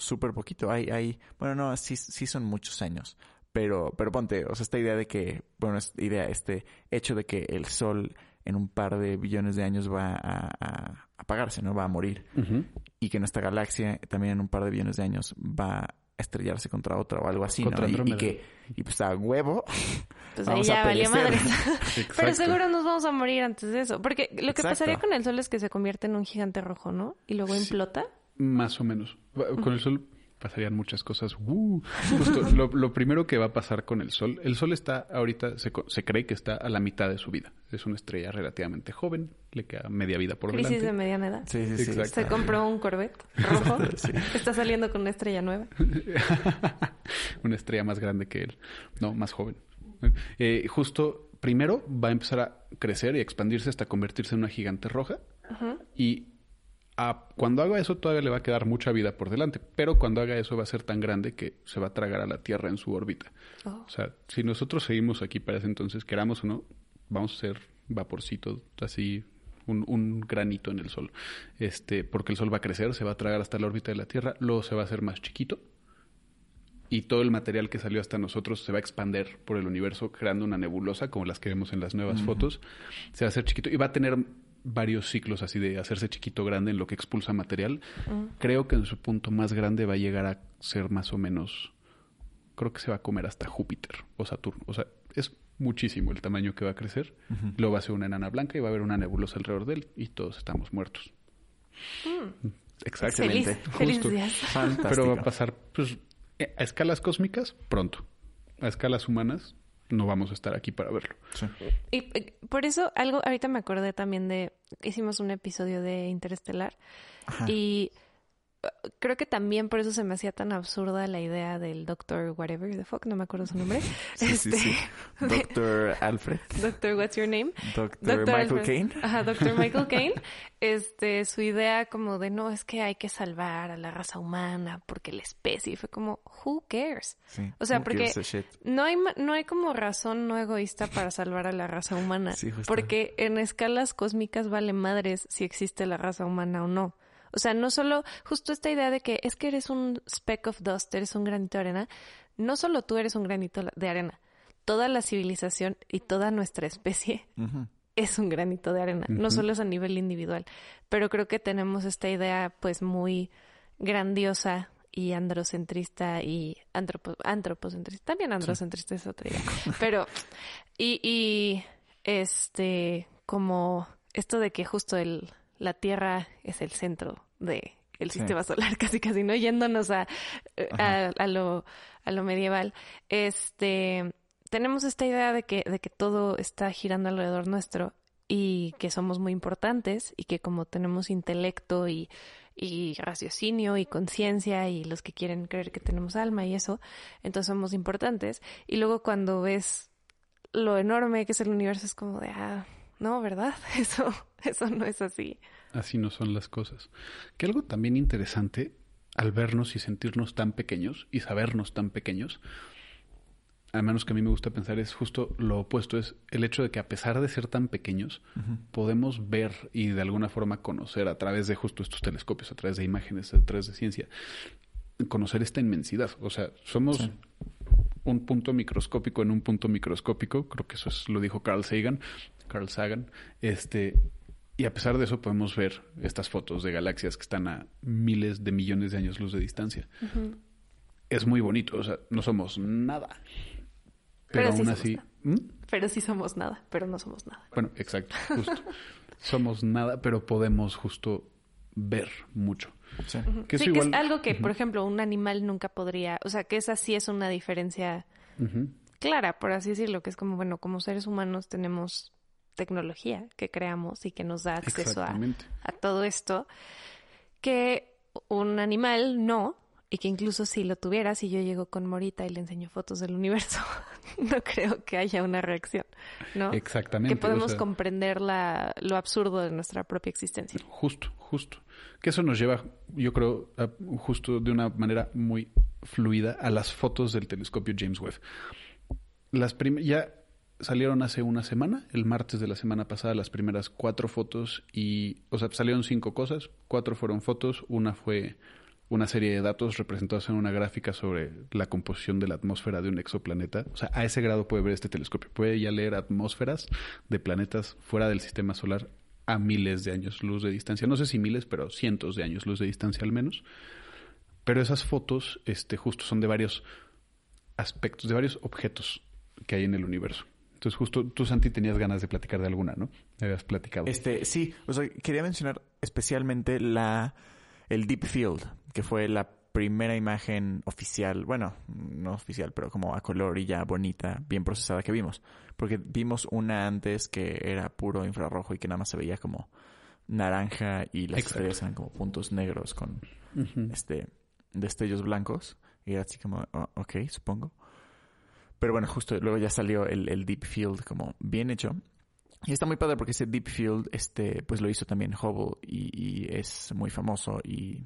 [0.00, 0.70] súper poquito.
[0.70, 3.16] Hay, hay, bueno, no, sí, sí son muchos años.
[3.52, 7.26] Pero, pero ponte, o sea, esta idea de que, bueno, esta idea, este hecho de
[7.26, 11.74] que el sol en un par de billones de años va a, apagarse, ¿no?
[11.74, 12.24] Va a morir.
[12.98, 16.68] Y que nuestra galaxia también en un par de billones de años va a estrellarse
[16.68, 17.88] contra otra o algo así, ¿no?
[17.88, 18.42] Y, que,
[18.76, 19.64] y pues a huevo.
[20.32, 21.36] Pues ahí ya valió madre.
[22.16, 24.00] Pero seguro nos vamos a morir antes de eso.
[24.00, 26.92] Porque lo que pasaría con el sol es que se convierte en un gigante rojo,
[26.92, 27.16] ¿no?
[27.26, 28.06] Y luego implota.
[28.40, 29.18] Más o menos.
[29.62, 30.06] Con el sol
[30.40, 31.36] pasarían muchas cosas.
[31.38, 31.82] Uh,
[32.54, 36.04] lo, primero que va a pasar con el Sol, el Sol está ahorita, se, se,
[36.04, 37.52] cree que está a la mitad de su vida.
[37.70, 40.86] Es una estrella relativamente joven, le queda media vida por Crisis delante.
[40.86, 41.42] de mediana edad.
[41.46, 42.04] Sí, sí, sí.
[42.06, 43.78] Se compró un Corvette rojo.
[44.34, 45.66] Está saliendo con una estrella nueva.
[47.44, 48.58] una estrella más grande que él.
[48.98, 49.56] No, más joven.
[50.38, 54.88] Eh, justo primero va a empezar a crecer y expandirse hasta convertirse en una gigante
[54.88, 55.18] roja.
[55.94, 56.28] Y
[57.36, 60.36] cuando haga eso todavía le va a quedar mucha vida por delante, pero cuando haga
[60.36, 62.76] eso va a ser tan grande que se va a tragar a la Tierra en
[62.76, 63.32] su órbita.
[63.64, 63.84] Oh.
[63.86, 66.64] O sea, si nosotros seguimos aquí para ese entonces, queramos o no,
[67.08, 69.24] vamos a ser vaporcito, así
[69.66, 71.12] un, granito en el Sol.
[71.58, 73.96] Este, porque el Sol va a crecer, se va a tragar hasta la órbita de
[73.96, 75.58] la Tierra, luego se va a hacer más chiquito
[76.90, 80.10] y todo el material que salió hasta nosotros se va a expander por el universo
[80.10, 82.60] creando una nebulosa como las que vemos en las nuevas fotos.
[83.12, 84.18] Se va a hacer chiquito y va a tener
[84.64, 87.80] varios ciclos así de hacerse chiquito grande en lo que expulsa material.
[88.38, 91.72] Creo que en su punto más grande va a llegar a ser más o menos,
[92.54, 94.62] creo que se va a comer hasta Júpiter o Saturno.
[94.66, 97.14] O sea, es muchísimo el tamaño que va a crecer.
[97.56, 99.74] Luego va a ser una enana blanca y va a haber una nebulosa alrededor de
[99.74, 101.12] él y todos estamos muertos.
[102.04, 102.48] Mm.
[102.84, 103.56] Exactamente.
[103.72, 104.00] Feliz,
[104.82, 105.98] Pero va a pasar pues,
[106.38, 108.06] a escalas cósmicas pronto.
[108.60, 109.54] A escalas humanas
[109.90, 111.14] no vamos a estar aquí para verlo.
[111.90, 116.76] Y eh, por eso algo, ahorita me acordé también de, hicimos un episodio de Interestelar
[117.46, 117.92] y
[118.98, 122.76] creo que también por eso se me hacía tan absurda la idea del Doctor Whatever
[122.76, 123.80] the fuck, no me acuerdo su nombre.
[124.14, 124.76] Sí, sí, sí.
[125.20, 126.40] Doctor Alfred.
[126.60, 127.52] Doctor What's Your Name?
[127.74, 128.90] Doctor Michael Caine.
[129.02, 130.14] Ajá, Doctor Michael Caine.
[130.60, 134.82] Este, su idea como de no, es que hay que salvar a la raza humana
[134.84, 135.76] porque la especie.
[135.76, 137.16] fue como, who cares?
[137.26, 138.12] Sí, O sea, porque
[138.64, 142.32] no hay, no hay como razón no egoísta para salvar a la raza humana.
[142.32, 142.52] Sí.
[142.66, 146.94] Porque en escalas cósmicas vale madres si existe la raza humana o no.
[147.32, 150.60] O sea, no solo, justo esta idea de que es que eres un speck of
[150.62, 151.88] dust, eres un granito de arena.
[152.36, 154.20] No solo tú eres un granito de arena.
[154.64, 157.26] Toda la civilización y toda nuestra especie
[157.96, 159.06] es un granito de arena.
[159.08, 160.44] No solo es a nivel individual.
[160.88, 163.30] Pero creo que tenemos esta idea, pues, muy
[163.78, 168.04] grandiosa y androcentrista y antropo- antropocentrista.
[168.06, 169.40] También androcentrista es otra idea.
[169.80, 170.06] Pero,
[170.78, 171.64] y, y
[172.04, 178.18] este, como esto de que justo el, la Tierra es el centro de el Sí.
[178.18, 179.34] sistema solar, casi casi, ¿no?
[179.36, 180.08] Yéndonos a,
[180.78, 181.64] a, a lo,
[182.02, 182.72] a lo medieval.
[183.10, 184.12] Este,
[184.48, 187.92] tenemos esta idea de que, de que todo está girando alrededor nuestro
[188.26, 192.08] y que somos muy importantes y que como tenemos intelecto y,
[192.56, 196.80] y raciocinio y conciencia y los que quieren creer que tenemos alma y eso,
[197.22, 198.40] entonces somos importantes.
[198.66, 199.90] Y luego cuando ves
[200.52, 202.66] lo enorme que es el universo es como de, ah,
[203.00, 203.54] no, ¿verdad?
[203.78, 204.12] Eso,
[204.44, 205.38] eso no es así.
[205.72, 206.90] Así no son las cosas.
[207.36, 208.72] Que algo también interesante
[209.16, 212.40] al vernos y sentirnos tan pequeños y sabernos tan pequeños,
[213.72, 216.62] al menos que a mí me gusta pensar, es justo lo opuesto, es el hecho
[216.62, 218.20] de que a pesar de ser tan pequeños,
[218.72, 222.76] podemos ver y de alguna forma conocer a través de justo estos telescopios, a través
[222.78, 224.08] de imágenes, a través de ciencia,
[225.08, 226.10] conocer esta inmensidad.
[226.20, 227.12] O sea, somos Sí.
[228.04, 232.00] un punto microscópico en un punto microscópico, creo que eso es, lo dijo Carl Sagan,
[232.50, 233.10] Carl Sagan,
[233.40, 233.94] este,
[234.56, 238.44] y a pesar de eso podemos ver estas fotos de galaxias que están a miles
[238.44, 239.88] de millones de años luz de distancia.
[241.08, 243.08] Es muy bonito, o sea, no somos nada.
[244.30, 245.08] Pero, aún somos así, nada.
[245.22, 245.36] ¿Mm?
[245.70, 247.48] Pero sí somos nada, pero no somos nada.
[247.54, 248.62] bueno, exacto, justo.
[249.18, 251.26] somos nada, pero podemos justo
[251.74, 252.70] ver mucho.
[253.06, 253.18] Sí.
[253.48, 256.44] Que eso sí, que es algo que, por ejemplo, un animal nunca podría, o sea,
[256.44, 258.04] que esa sí es una diferencia
[258.98, 262.12] clara, por así decirlo, que es como, bueno, como seres humanos tenemos
[262.60, 266.46] tecnología que creamos y que nos da acceso a, todo esto,
[267.40, 267.96] que
[268.28, 269.56] un animal no,
[269.88, 273.00] y que incluso si lo tuviera, si yo llego con Morita y le enseño fotos
[273.00, 273.60] del universo,
[274.18, 275.86] no creo que haya una reacción,
[276.34, 276.52] ¿no?
[276.52, 277.14] Exactamente.
[277.14, 280.60] Que podemos o sea, comprender la, lo absurdo de nuestra propia existencia.
[280.68, 281.62] Justo, justo.
[282.02, 282.62] Que eso nos lleva,
[282.94, 285.48] yo creo, a- justo de una manera muy
[285.82, 288.20] fluida a las fotos del telescopio James Webb.
[289.32, 290.12] Las ya
[290.60, 295.18] salieron hace una semana, el martes de la semana pasada, las primeras cuatro fotos y,
[295.30, 298.36] o sea, salieron cinco cosas, cuatro fueron fotos, una fue
[298.90, 302.88] una serie de datos representados en una gráfica sobre la composición de la atmósfera de
[302.88, 303.64] un exoplaneta.
[303.72, 305.30] O sea, a ese grado puede ver este telescopio.
[305.32, 306.66] Puede ya leer atmósferas
[307.08, 308.90] de planetas fuera del sistema solar
[309.26, 310.88] a miles de años luz de distancia.
[310.88, 313.44] No sé si miles, pero cientos de años luz de distancia al menos.
[314.42, 316.64] Pero esas fotos, este, justo son de varios
[317.56, 319.02] aspectos, de varios objetos
[319.46, 320.24] que hay en el universo.
[320.60, 322.90] Entonces, justo tú, Santi, tenías ganas de platicar de alguna, ¿no?
[323.18, 323.86] Me habías platicado.
[323.86, 327.14] Este, sí, o sea, quería mencionar especialmente la
[327.70, 328.44] el Deep Field,
[328.74, 333.64] que fue la primera imagen oficial, bueno, no oficial, pero como a color y ya
[333.64, 335.22] bonita, bien procesada que vimos.
[335.56, 339.48] Porque vimos una antes que era puro infrarrojo y que nada más se veía como
[340.08, 341.38] naranja y las Exacto.
[341.38, 343.00] estrellas eran como puntos negros con
[343.72, 344.08] este
[344.52, 345.56] destellos blancos.
[345.86, 347.50] Y era así como, oh, ok, supongo.
[348.60, 351.74] Pero bueno, justo luego ya salió el, el Deep Field como bien hecho.
[352.46, 356.26] Y está muy padre porque ese Deep Field, este, pues lo hizo también Hubble y,
[356.30, 357.82] es muy famoso y,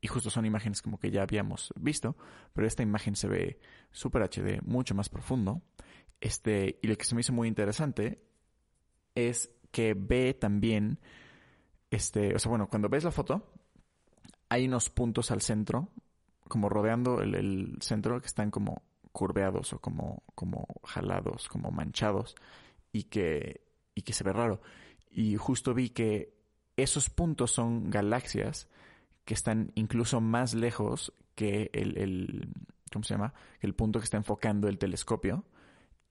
[0.00, 2.16] y justo son imágenes como que ya habíamos visto,
[2.52, 3.60] pero esta imagen se ve
[3.92, 5.62] super HD, mucho más profundo.
[6.20, 8.22] Este, y lo que se me hizo muy interesante
[9.14, 10.98] es que ve también,
[11.90, 13.52] este, o sea, bueno, cuando ves la foto,
[14.48, 15.90] hay unos puntos al centro,
[16.48, 18.82] como rodeando el, el centro, que están como
[19.16, 22.34] curveados o como, como jalados, como manchados,
[22.92, 23.62] y que,
[23.94, 24.60] y que se ve raro.
[25.10, 26.34] Y justo vi que
[26.76, 28.68] esos puntos son galaxias
[29.24, 32.52] que están incluso más lejos que el,
[32.92, 33.32] ¿cómo se llama?
[33.60, 35.46] El punto que está enfocando el telescopio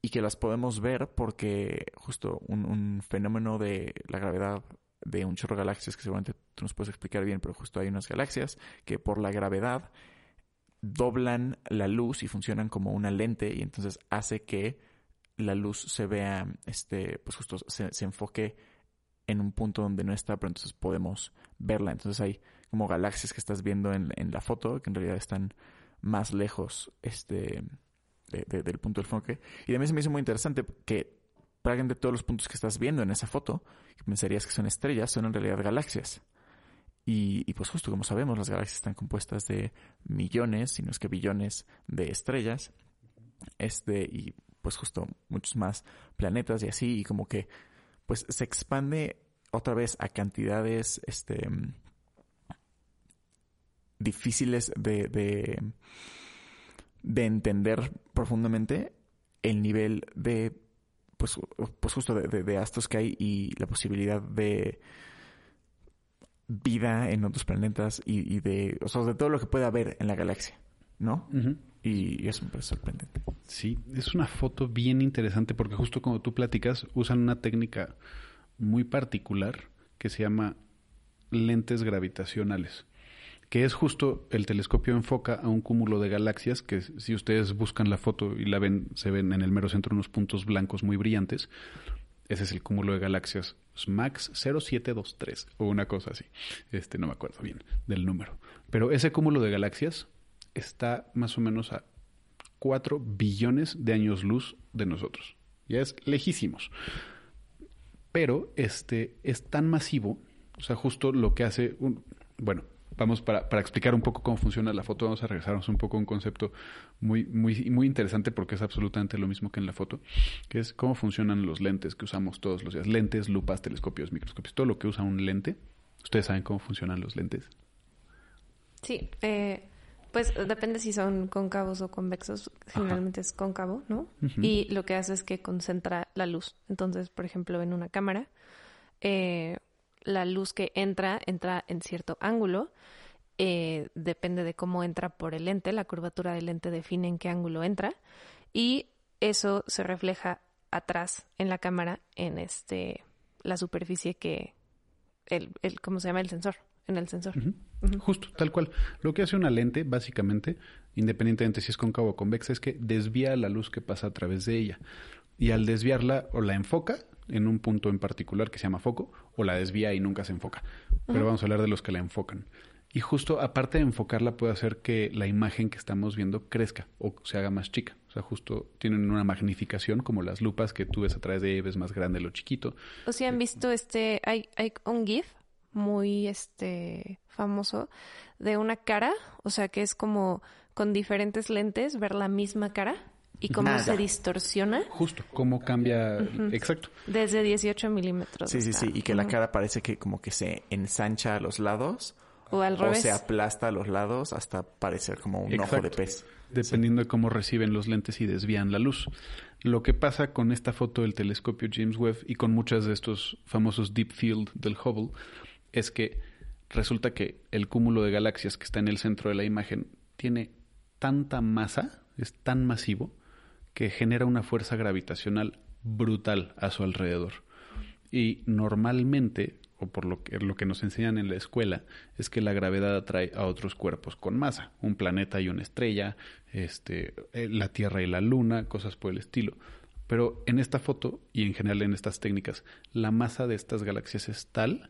[0.02, 4.64] y que las podemos ver porque justo un, un fenómeno de la gravedad
[5.06, 7.88] de un chorro de galaxias que seguramente tú nos puedes explicar bien, pero justo hay
[7.88, 9.92] unas galaxias que por la gravedad
[10.94, 14.80] doblan la luz y funcionan como una lente y entonces hace que
[15.38, 18.56] la luz se vea, este, pues justo se, se enfoque
[19.28, 21.92] en un punto donde no está, pero entonces podemos verla.
[21.92, 25.54] Entonces hay como galaxias que estás viendo en, en la foto, que en realidad están
[26.02, 27.64] más lejos este,
[28.30, 29.40] del punto del enfoque.
[29.64, 31.20] Y también se me hizo muy interesante que
[31.62, 33.64] prácticamente todos los puntos que estás viendo en esa foto,
[33.98, 36.22] que pensarías que son estrellas, son en realidad galaxias.
[37.06, 39.72] Y, y, pues justo como sabemos, las galaxias están compuestas de
[40.06, 42.72] millones, si no es que billones de estrellas.
[43.60, 45.86] Este, y pues justo muchos más
[46.18, 47.48] planetas y así, y como que
[48.08, 51.48] pues se expande otra vez a cantidades este
[54.00, 55.64] difíciles de, de,
[57.04, 58.94] de entender profundamente
[59.42, 60.60] el nivel de
[61.18, 61.40] pues,
[61.80, 64.80] pues justo de, de, astros que hay y la posibilidad de
[66.48, 69.98] vida en otros planetas y, y, de, o sea, de todo lo que puede haber
[70.00, 70.56] en la galaxia,
[71.00, 71.28] ¿no?
[71.84, 73.22] y, es un sorprendente.
[73.46, 77.96] Sí, es una foto bien interesante porque justo como tú platicas, usan una técnica
[78.58, 79.66] muy particular
[79.98, 80.56] que se llama
[81.32, 82.86] lentes gravitacionales
[83.50, 87.90] que es justo el telescopio enfoca a un cúmulo de galaxias que si ustedes buscan
[87.90, 90.98] la foto y la ven, se ven en el mero centro unos puntos blancos muy
[90.98, 91.50] brillantes.
[92.28, 96.26] Ese es el cúmulo de galaxias SMAX 0723 o una cosa así.
[96.72, 98.38] Este no me acuerdo bien del número.
[98.70, 100.08] Pero ese cúmulo de galaxias
[100.54, 101.84] está más o menos a
[102.60, 105.36] 4 billones de años luz de nosotros.
[105.68, 106.72] Ya es lejísimos.
[108.12, 110.18] Pero este es tan masivo,
[110.58, 112.04] o sea, justo lo que hace un,
[112.38, 112.64] bueno,
[112.98, 115.98] vamos para, para, explicar un poco cómo funciona la foto, vamos a regresarnos un poco
[115.98, 116.52] a un concepto
[117.00, 120.00] muy, muy, muy interesante porque es absolutamente lo mismo que en la foto,
[120.50, 122.88] que es cómo funcionan los lentes que usamos todos los días.
[122.88, 125.56] Lentes, lupas, telescopios, microscopios, todo lo que usa un lente.
[126.04, 127.50] ¿Ustedes saben cómo funcionan los lentes?
[128.82, 129.68] Sí, eh,
[130.12, 132.52] pues depende si son cóncavos o convexos.
[132.68, 134.08] Generalmente es cóncavo, ¿no?
[134.42, 136.56] Y lo que hace es que concentra la luz.
[136.70, 138.30] Entonces, por ejemplo, en una cámara,
[139.02, 139.58] eh,
[140.06, 142.72] la luz que entra entra en cierto ángulo.
[143.38, 145.74] Eh, depende de cómo entra por el lente.
[145.74, 147.94] La curvatura del lente define en qué ángulo entra.
[148.54, 148.88] Y
[149.20, 150.40] eso se refleja
[150.72, 153.04] atrás en la cámara, en este
[153.44, 154.54] la superficie que
[155.28, 156.22] el, el ¿cómo se llama?
[156.22, 156.56] el sensor
[156.88, 157.34] en el sensor.
[158.00, 158.70] Justo, tal cual.
[159.02, 160.58] Lo que hace una lente, básicamente,
[160.96, 164.46] independientemente si es cóncavo o convexa, es que desvía la luz que pasa a través
[164.46, 164.80] de ella.
[165.38, 169.12] Y al desviarla, o la enfoca en un punto en particular que se llama foco,
[169.36, 170.64] o la desvía y nunca se enfoca.
[171.08, 172.46] Pero vamos a hablar de los que la enfocan.
[172.96, 177.14] Y justo, aparte de enfocarla, puede hacer que la imagen que estamos viendo crezca o
[177.24, 177.98] se haga más chica.
[178.08, 181.62] O sea, justo tienen una magnificación como las lupas que tú ves a través de
[181.62, 182.74] ves más grande lo chiquito.
[183.06, 185.28] O si han visto este, hay, hay un GIF
[185.74, 187.90] muy este famoso
[188.40, 189.12] de una cara,
[189.44, 190.42] o sea que es como
[190.74, 192.96] con diferentes lentes ver la misma cara
[193.40, 194.84] y cómo se distorsiona.
[194.90, 196.18] Justo, cómo cambia,
[196.52, 196.90] exacto.
[197.08, 198.50] Desde 18 milímetros.
[198.50, 201.60] Sí, sí, sí, y que la cara parece que como que se ensancha a los
[201.60, 202.16] lados.
[202.52, 203.00] O al revés.
[203.00, 206.26] O se aplasta a los lados hasta parecer como un ojo de pez.
[206.52, 209.08] Dependiendo de cómo reciben los lentes y desvían la luz.
[209.62, 213.40] Lo que pasa con esta foto del telescopio James Webb y con muchas de estos
[213.46, 215.10] famosos deep field del Hubble
[215.72, 216.20] es que
[216.70, 220.52] resulta que el cúmulo de galaxias que está en el centro de la imagen tiene
[221.00, 223.12] tanta masa, es tan masivo,
[223.76, 227.34] que genera una fuerza gravitacional brutal a su alrededor.
[228.10, 231.84] Y normalmente, o por lo que, lo que nos enseñan en la escuela,
[232.18, 236.16] es que la gravedad atrae a otros cuerpos con masa, un planeta y una estrella,
[236.54, 239.58] este, eh, la Tierra y la Luna, cosas por el estilo.
[240.08, 244.30] Pero en esta foto y en general en estas técnicas, la masa de estas galaxias
[244.30, 244.90] es tal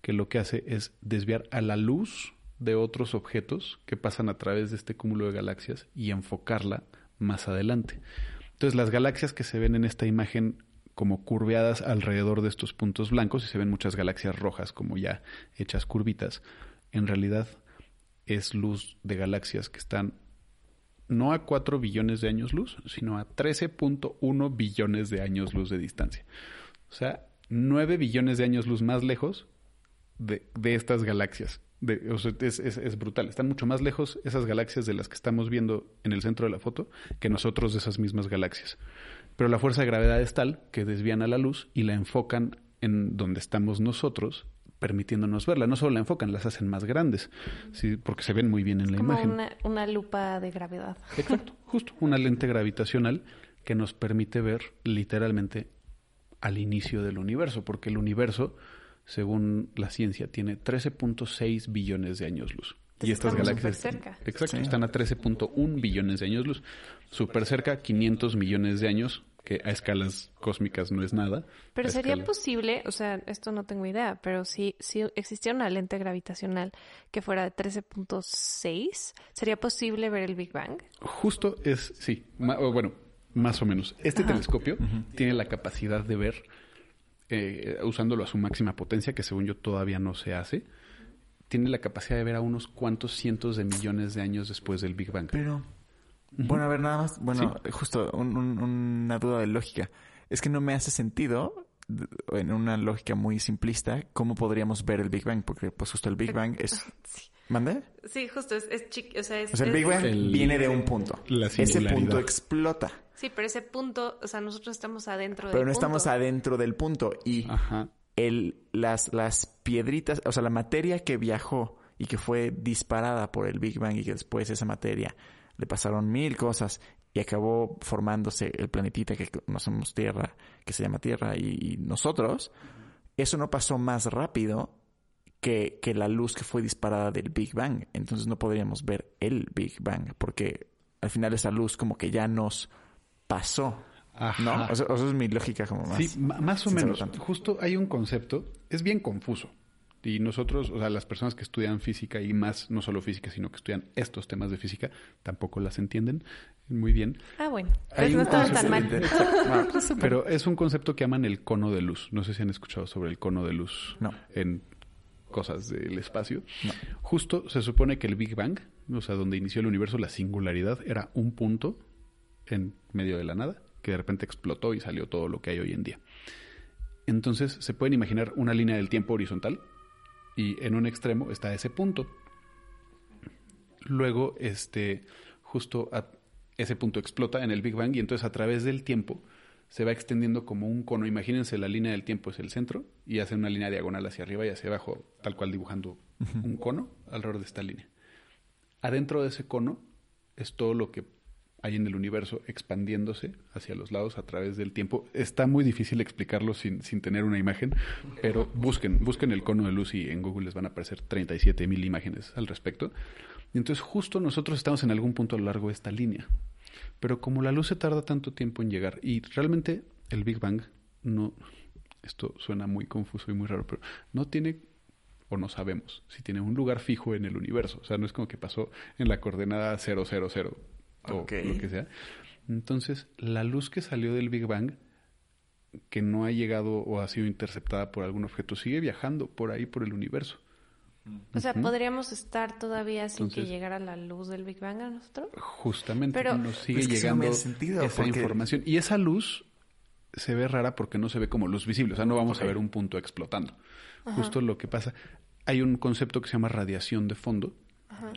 [0.00, 4.38] que lo que hace es desviar a la luz de otros objetos que pasan a
[4.38, 6.84] través de este cúmulo de galaxias y enfocarla
[7.22, 8.00] más adelante.
[8.52, 10.62] Entonces las galaxias que se ven en esta imagen
[10.94, 15.22] como curveadas alrededor de estos puntos blancos y se ven muchas galaxias rojas como ya
[15.56, 16.42] hechas curvitas,
[16.92, 17.48] en realidad
[18.26, 20.14] es luz de galaxias que están
[21.08, 25.78] no a 4 billones de años luz, sino a 13.1 billones de años luz de
[25.78, 26.24] distancia.
[26.90, 29.46] O sea, 9 billones de años luz más lejos
[30.18, 31.60] de, de estas galaxias.
[31.82, 33.28] De, o sea, es, es, es, brutal.
[33.28, 36.52] Están mucho más lejos esas galaxias de las que estamos viendo en el centro de
[36.52, 38.78] la foto que nosotros de esas mismas galaxias.
[39.34, 42.56] Pero la fuerza de gravedad es tal que desvían a la luz y la enfocan
[42.80, 44.46] en donde estamos nosotros,
[44.78, 45.66] permitiéndonos verla.
[45.66, 47.30] No solo la enfocan, las hacen más grandes,
[47.72, 47.96] ¿sí?
[47.96, 49.32] porque se ven muy bien en la Como imagen.
[49.32, 50.96] Una, una lupa de gravedad.
[51.18, 51.94] Exacto, justo.
[51.98, 53.24] Una lente gravitacional
[53.64, 55.68] que nos permite ver literalmente
[56.40, 58.56] al inicio del universo, porque el universo
[59.04, 62.76] según la ciencia, tiene 13.6 billones de años luz.
[62.94, 64.18] Entonces y estas galaxias cerca.
[64.24, 64.62] Exacto, sí.
[64.62, 66.62] están a 13.1 billones de años luz.
[67.10, 71.44] Súper cerca, 500 millones de años que a escalas cósmicas no es nada.
[71.74, 75.56] Pero a sería escala- posible, o sea, esto no tengo idea, pero si, si existiera
[75.56, 76.70] una lente gravitacional
[77.10, 80.80] que fuera de 13.6, ¿sería posible ver el Big Bang?
[81.00, 82.92] Justo es, sí, bueno,
[83.34, 83.96] más o menos.
[83.98, 84.32] Este Ajá.
[84.32, 84.76] telescopio
[85.16, 86.34] tiene la capacidad de ver,
[87.34, 90.64] eh, usándolo a su máxima potencia, que según yo todavía no se hace,
[91.48, 94.94] tiene la capacidad de ver a unos cuantos cientos de millones de años después del
[94.94, 95.28] Big Bang.
[95.30, 95.64] Pero,
[96.32, 99.90] bueno, a ver, nada más, bueno, justo un- un- una duda de lógica.
[100.30, 101.66] Es que no me hace sentido,
[102.32, 106.16] en una lógica muy simplista, cómo podríamos ver el Big Bang, porque pues justo el
[106.16, 106.84] Big Bang es...
[107.04, 107.82] Sí, ¿Mande?
[108.04, 109.52] sí justo, es, es chiqui- o sea, es...
[109.52, 111.18] O sea, el es- Big Bang El- viene de un punto.
[111.28, 115.66] la Ese punto explota, Sí, pero ese punto, o sea, nosotros estamos adentro del pero
[115.66, 116.10] no estamos punto.
[116.14, 117.12] adentro del punto.
[117.24, 117.88] Y Ajá.
[118.16, 123.46] el, las, las piedritas, o sea, la materia que viajó y que fue disparada por
[123.46, 125.14] el Big Bang y que después esa materia
[125.56, 126.80] le pasaron mil cosas
[127.14, 130.34] y acabó formándose el planetita que conocemos Tierra,
[130.64, 132.50] que se llama Tierra, y, y nosotros,
[133.16, 134.74] eso no pasó más rápido
[135.40, 137.86] que, que la luz que fue disparada del Big Bang.
[137.92, 140.70] Entonces no podríamos ver el Big Bang, porque
[141.02, 142.70] al final esa luz como que ya nos
[143.36, 143.82] pasó.
[144.14, 144.42] Ajá.
[144.42, 144.66] ¿No?
[144.70, 145.96] O sea, o sea, es mi lógica como más.
[145.96, 147.02] Sí, más o menos.
[147.18, 149.50] Justo hay un concepto, es bien confuso.
[150.04, 153.50] Y nosotros, o sea, las personas que estudian física y más, no solo física, sino
[153.50, 154.90] que estudian estos temas de física,
[155.22, 156.24] tampoco las entienden
[156.68, 157.18] muy bien.
[157.38, 158.88] Ah, bueno, Hay pues no estaba tan mal.
[158.90, 159.94] de- Exacto.
[159.94, 162.08] No, Pero es un concepto que llaman el cono de luz.
[162.10, 164.12] No sé si han escuchado sobre el cono de luz No.
[164.34, 164.62] en
[165.30, 166.42] cosas del espacio.
[166.64, 166.72] No.
[167.02, 168.58] Justo se supone que el Big Bang,
[168.92, 171.78] o sea, donde inició el universo, la singularidad, era un punto
[172.46, 175.58] en medio de la nada, que de repente explotó y salió todo lo que hay
[175.60, 175.98] hoy en día.
[177.06, 179.60] Entonces se pueden imaginar una línea del tiempo horizontal
[180.36, 182.06] y en un extremo está ese punto.
[183.80, 185.04] Luego, este,
[185.42, 186.06] justo a-
[186.56, 189.22] ese punto explota en el Big Bang y entonces a través del tiempo
[189.68, 191.06] se va extendiendo como un cono.
[191.06, 194.46] Imagínense la línea del tiempo es el centro y hacen una línea diagonal hacia arriba
[194.46, 195.98] y hacia abajo, tal cual dibujando
[196.44, 197.88] un cono alrededor de esta línea.
[198.82, 199.82] Adentro de ese cono
[200.36, 201.04] es todo lo que
[201.62, 205.08] hay en el universo expandiéndose hacia los lados a través del tiempo.
[205.14, 207.74] Está muy difícil explicarlo sin, sin tener una imagen,
[208.20, 211.66] pero busquen, busquen el cono de luz y en Google les van a aparecer 37
[211.68, 212.92] mil imágenes al respecto.
[213.54, 216.26] Y entonces justo nosotros estamos en algún punto a lo largo de esta línea.
[216.98, 220.62] Pero como la luz se tarda tanto tiempo en llegar y realmente el Big Bang
[221.02, 221.32] no,
[222.02, 223.80] esto suena muy confuso y muy raro, pero
[224.12, 224.58] no tiene
[225.28, 227.78] o no sabemos si tiene un lugar fijo en el universo.
[227.80, 230.04] O sea, no es como que pasó en la coordenada 000
[231.04, 231.86] o lo que sea.
[232.48, 234.72] Entonces, la luz que salió del Big Bang,
[235.88, 239.64] que no ha llegado o ha sido interceptada por algún objeto, sigue viajando por ahí,
[239.66, 240.38] por el universo.
[241.34, 245.30] O sea, podríamos estar todavía sin que llegara la luz del Big Bang a nosotros.
[245.36, 248.62] Justamente Pero- nos sigue no llegando sentido, esa porque- información.
[248.66, 249.44] Y esa luz
[250.12, 251.94] se ve rara porque no se ve como luz visible.
[251.94, 253.56] O sea, no vamos a ver un punto explotando.
[254.04, 254.94] Justo lo que pasa.
[255.46, 257.56] Hay un concepto que se llama radiación de fondo,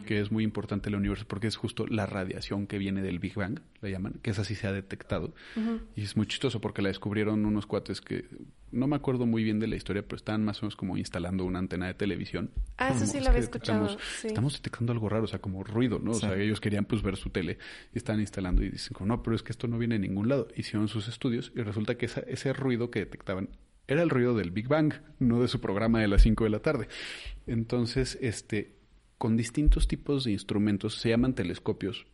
[0.05, 3.19] que es muy importante en el universo porque es justo la radiación que viene del
[3.19, 5.33] Big Bang, la llaman, que esa sí se ha detectado.
[5.95, 8.25] Y es muy chistoso porque la descubrieron unos cuates que
[8.71, 11.45] no me acuerdo muy bien de la historia, pero estaban más o menos como instalando
[11.45, 12.51] una antena de televisión.
[12.77, 13.87] Ah, eso Como, sí es lo había escuchado,
[14.19, 14.27] sí.
[14.27, 16.11] Estamos detectando algo raro, o sea, como ruido, ¿no?
[16.11, 16.21] O Sí.
[16.21, 17.57] sea, ellos querían pues ver su tele
[17.93, 20.27] y estaban instalando y dicen, como, no, pero es que esto no viene de ningún
[20.27, 20.47] lado.
[20.55, 23.49] Hicieron sus estudios y resulta que esa- ese ruido que detectaban
[23.87, 26.59] era el ruido del Big Bang, no de su programa de las 5 de la
[26.59, 26.87] tarde.
[27.47, 28.74] Entonces, este,
[29.17, 32.05] con distintos tipos de instrumentos, se llaman telescopios,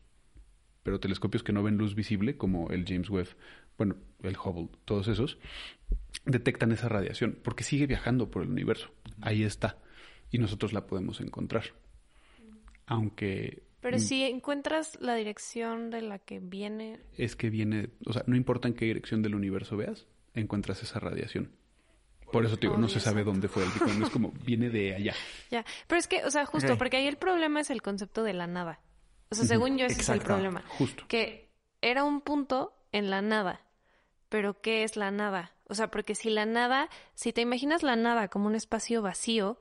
[0.83, 3.29] pero telescopios que no ven luz visible, como el James Webb,
[3.77, 5.37] bueno, el Hubble, todos esos,
[6.25, 8.91] detectan esa radiación, porque sigue viajando por el universo.
[9.21, 9.79] Ahí está.
[10.29, 11.63] Y nosotros la podemos encontrar.
[12.85, 18.23] Aunque Pero si encuentras la dirección de la que viene, es que viene, o sea,
[18.27, 21.51] no importa en qué dirección del universo veas, encuentras esa radiación.
[22.31, 24.95] Por eso te digo, no se sabe dónde fue el Bang, es como viene de
[24.95, 25.13] allá.
[25.51, 25.65] ya.
[25.87, 28.47] Pero es que, o sea, justo, porque ahí el problema es el concepto de la
[28.47, 28.79] nada.
[29.29, 30.63] O sea, según yo, ese es el problema.
[30.77, 31.05] Justo.
[31.07, 31.49] Que
[31.81, 33.61] era un punto en la nada.
[34.29, 35.51] Pero ¿qué es la nada?
[35.67, 39.59] O sea, porque si la nada, si te imaginas la nada como un espacio vacío,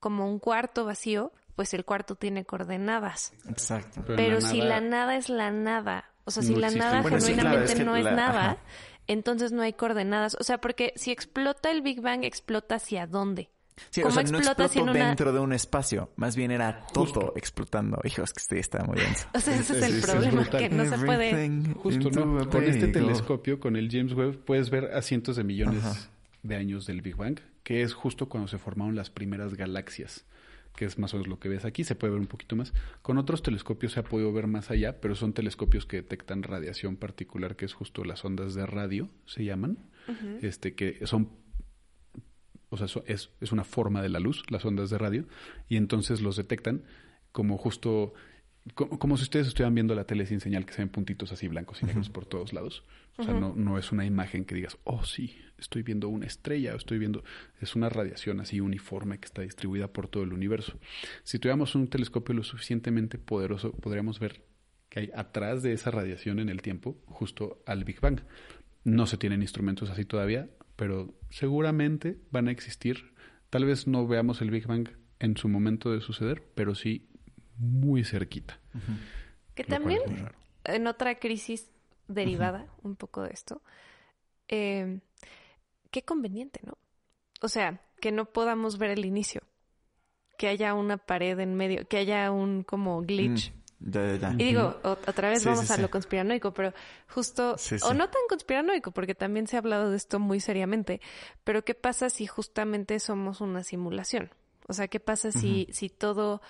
[0.00, 3.32] como un cuarto vacío, pues el cuarto tiene coordenadas.
[3.48, 4.02] Exacto.
[4.06, 6.66] Pero Pero la si nada- la nada es la nada, o sea, si No la
[6.68, 6.84] existe.
[6.86, 8.56] nada Bueno, sí, claro, genuinamente es que no es la- nada, ajá.
[9.06, 10.36] Entonces no hay coordenadas.
[10.40, 13.50] O sea, porque si explota el Big Bang, explota hacia dónde.
[13.90, 16.10] Sí, ¿Cómo o sea, no explota explotó una- dentro de un espacio.
[16.16, 17.98] Más bien era todo explotando.
[18.04, 19.28] Hijos, que sí, está muy denso.
[19.34, 21.50] O sea, ese es el es problema, que no se puede...
[21.74, 22.48] Justo, ¿no?
[22.48, 26.08] Con este telescopio, con el James Webb, puedes ver a cientos de millones Ajá.
[26.42, 30.24] de años del Big Bang, que es justo cuando se formaron las primeras galaxias.
[30.76, 32.72] Que es más o menos lo que ves aquí, se puede ver un poquito más.
[33.02, 36.96] Con otros telescopios se ha podido ver más allá, pero son telescopios que detectan radiación
[36.96, 39.78] particular, que es justo las ondas de radio, se llaman,
[40.42, 41.30] este, que son
[42.68, 45.26] o sea, es, es, una forma de la luz, las ondas de radio,
[45.68, 46.84] y entonces los detectan
[47.32, 48.12] como justo
[48.74, 51.82] como, si ustedes estuvieran viendo la tele sin señal, que se ven puntitos así blancos
[51.82, 52.84] y negros por todos lados.
[53.16, 56.74] O sea, no, no es una imagen que digas, oh sí, estoy viendo una estrella,
[56.74, 57.24] o estoy viendo.
[57.60, 60.78] Es una radiación así uniforme que está distribuida por todo el universo.
[61.22, 64.42] Si tuviéramos un telescopio lo suficientemente poderoso, podríamos ver
[64.88, 68.20] que hay atrás de esa radiación en el tiempo, justo al Big Bang.
[68.84, 73.12] No se tienen instrumentos así todavía, pero seguramente van a existir.
[73.50, 74.88] Tal vez no veamos el Big Bang
[75.18, 77.08] en su momento de suceder, pero sí
[77.58, 78.58] muy cerquita.
[79.54, 80.00] Que también
[80.64, 81.70] en otra crisis
[82.08, 83.62] derivada un poco de esto,
[84.48, 85.00] eh,
[85.90, 86.76] qué conveniente, ¿no?
[87.40, 89.42] O sea, que no podamos ver el inicio,
[90.38, 93.52] que haya una pared en medio, que haya un como glitch.
[93.78, 96.72] Mm, y digo, otra vez vamos a lo conspiranoico, pero
[97.08, 101.00] justo, o no tan conspiranoico, porque también se ha hablado de esto muy seriamente,
[101.44, 104.30] pero ¿qué pasa si justamente somos una simulación?
[104.66, 106.40] O sea, ¿qué pasa si, si todo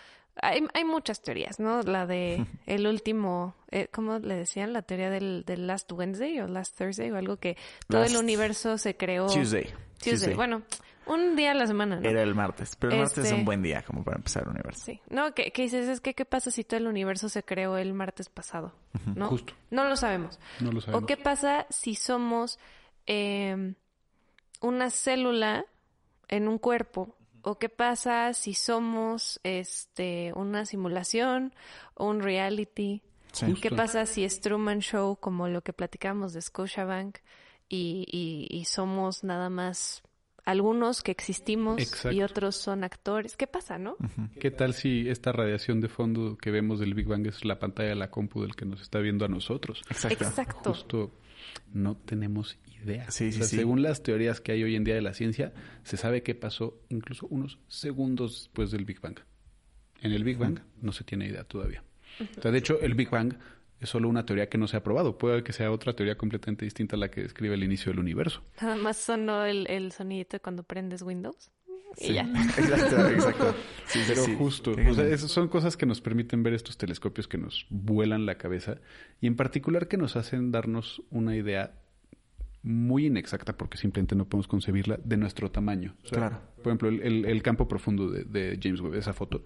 [0.43, 1.83] hay, hay muchas teorías, ¿no?
[1.83, 4.73] La de el último, eh, ¿cómo le decían?
[4.73, 7.57] La teoría del, del, Last Wednesday o Last Thursday o algo que
[7.89, 9.27] todo el universo se creó.
[9.27, 9.73] Tuesday.
[10.03, 10.35] Tuesday.
[10.35, 10.63] Bueno,
[11.07, 12.09] un día a la semana, ¿no?
[12.09, 14.51] Era el martes, pero el martes es un este, buen día como para empezar el
[14.51, 14.85] universo.
[14.85, 15.01] Sí.
[15.09, 15.89] No, ¿qué, dices?
[15.89, 18.75] Es que, ¿qué pasa si todo el universo se creó el martes pasado?
[19.15, 19.29] ¿No?
[19.29, 19.55] Justo.
[19.71, 20.39] No lo sabemos.
[20.61, 21.03] No lo sabemos.
[21.03, 22.59] ¿O qué pasa si somos
[23.07, 23.75] eh,
[24.61, 25.65] una célula
[26.29, 27.16] en un cuerpo
[27.49, 31.55] ¿O qué pasa si somos este una simulación
[31.95, 33.03] o un reality?
[33.63, 37.19] ¿Qué pasa si es Truman Show como lo que platicamos de Scotiabank
[37.69, 40.03] y, y, y somos nada más
[40.45, 43.37] algunos que existimos y otros son actores?
[43.37, 43.97] ¿Qué pasa, no?
[44.41, 47.91] ¿Qué tal si esta radiación de fondo que vemos del Big Bang es la pantalla
[47.91, 49.83] de la compu del que nos está viendo a nosotros?
[49.89, 50.25] Exacto.
[50.25, 50.71] Exacto.
[50.71, 51.13] Justo
[51.73, 53.11] no tenemos idea.
[53.11, 55.53] Sí, sí, Según las teorías que hay hoy en día de la ciencia,
[55.83, 59.19] se sabe qué pasó incluso unos segundos después del Big Bang.
[60.03, 61.83] En el Big Bang no se tiene idea todavía.
[62.39, 63.35] O sea, de hecho, el Big Bang
[63.81, 65.19] es solo una teoría que no se ha probado.
[65.19, 68.43] Puede que sea otra teoría completamente distinta a la que describe el inicio del universo.
[68.61, 71.51] Nada más sonó el, el sonidito cuando prendes Windows.
[71.99, 72.23] Y ya.
[72.59, 73.55] Exacto, exacto.
[73.87, 74.73] Sí, pero justo.
[74.73, 78.79] O sea, son cosas que nos permiten ver estos telescopios que nos vuelan la cabeza
[79.21, 81.75] y en particular que nos hacen darnos una idea
[82.67, 85.95] muy inexacta porque simplemente no podemos concebirla de nuestro tamaño.
[86.11, 86.43] claro.
[86.57, 89.45] Por ejemplo, el, campo profundo de, James Webb, esa foto,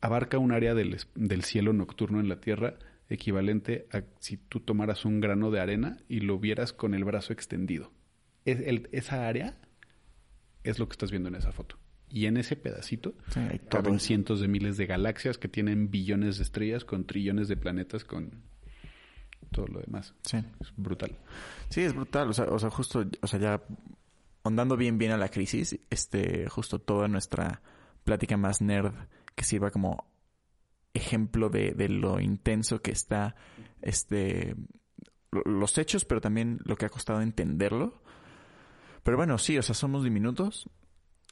[0.00, 0.98] abarca un área del,
[1.42, 2.78] cielo nocturno en la Tierra
[3.10, 7.34] equivalente a si tú tomaras un grano de arena y lo vieras con el brazo
[7.34, 7.92] extendido.
[8.46, 8.60] Es
[8.92, 9.58] esa área
[10.62, 11.78] es lo que estás viendo en esa foto.
[12.08, 16.44] Y en ese pedacito hay caben cientos de miles de galaxias que tienen billones de
[16.44, 18.42] estrellas con trillones de planetas con
[19.50, 20.14] todo lo demás.
[20.22, 20.38] Sí.
[20.60, 21.16] Es brutal.
[21.68, 22.30] Sí, es brutal.
[22.30, 23.62] O sea, o sea, justo, o sea, ya
[24.42, 27.62] andando bien bien a la crisis, este, justo toda nuestra
[28.04, 28.92] plática más nerd
[29.34, 30.06] que sirva como
[30.92, 33.34] ejemplo de, de lo intenso que está
[33.82, 34.54] este
[35.44, 38.00] los hechos, pero también lo que ha costado entenderlo.
[39.02, 40.68] Pero bueno, sí, o sea, somos diminutos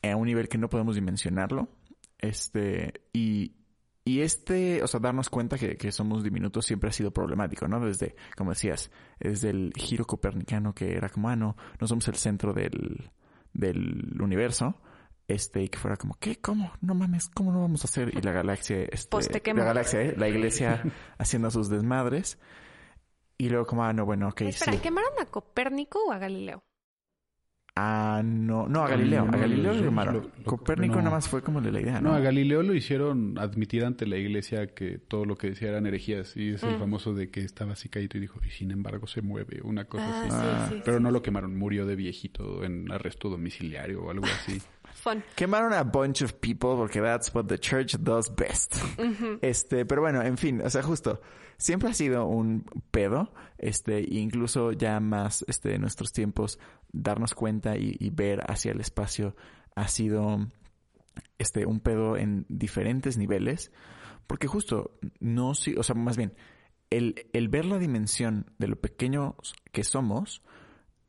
[0.03, 1.69] a un nivel que no podemos dimensionarlo.
[2.19, 3.53] Este, y,
[4.05, 7.79] y este, o sea, darnos cuenta que, que, somos diminutos siempre ha sido problemático, ¿no?
[7.79, 8.91] Desde, como decías,
[9.21, 13.11] desde el giro copernicano que era como, ah, no, no somos el centro del,
[13.53, 14.81] del universo.
[15.29, 16.37] Este, y que fuera como, ¿qué?
[16.37, 16.73] ¿Cómo?
[16.81, 18.13] No mames, ¿cómo no vamos a hacer?
[18.13, 20.15] Y la galaxia, este, la galaxia, ¿eh?
[20.17, 20.83] la iglesia
[21.19, 22.39] haciendo sus desmadres.
[23.39, 24.79] Y luego como, ah, no, bueno, ok, Espera, sí.
[24.81, 26.65] ¿quemaron a Copérnico o a Galileo?
[27.75, 29.23] Ah, no, no, a Galileo.
[29.23, 30.31] a Galileo lo llamaron.
[30.45, 32.11] Copérnico nada más fue como de la idea, ¿no?
[32.11, 35.87] No, a Galileo lo hicieron admitir ante la iglesia que todo lo que decía eran
[35.87, 36.37] herejías.
[36.37, 36.81] Y es el mm.
[36.81, 40.05] famoso de que estaba así caído y dijo, y sin embargo se mueve, una cosa
[40.07, 40.77] ah, así.
[40.79, 40.83] Ah.
[40.85, 44.61] Pero no lo quemaron, murió de viejito en arresto domiciliario o algo así.
[44.93, 45.25] Fun.
[45.35, 48.77] Quemaron a bunch of people porque that's what the church does best.
[49.41, 51.23] Este, pero bueno, en fin, o sea, justo
[51.63, 56.59] siempre ha sido un pedo, este, incluso ya más, este, en nuestros tiempos,
[56.93, 59.37] darnos cuenta y, ver hacia el espacio
[59.75, 60.49] ha sido,
[61.39, 63.71] este, un pedo en diferentes niveles,
[64.27, 66.35] porque justo, no, sí, o sea, más bien,
[66.91, 70.43] el, el ver la dimensión de lo pequeños que somos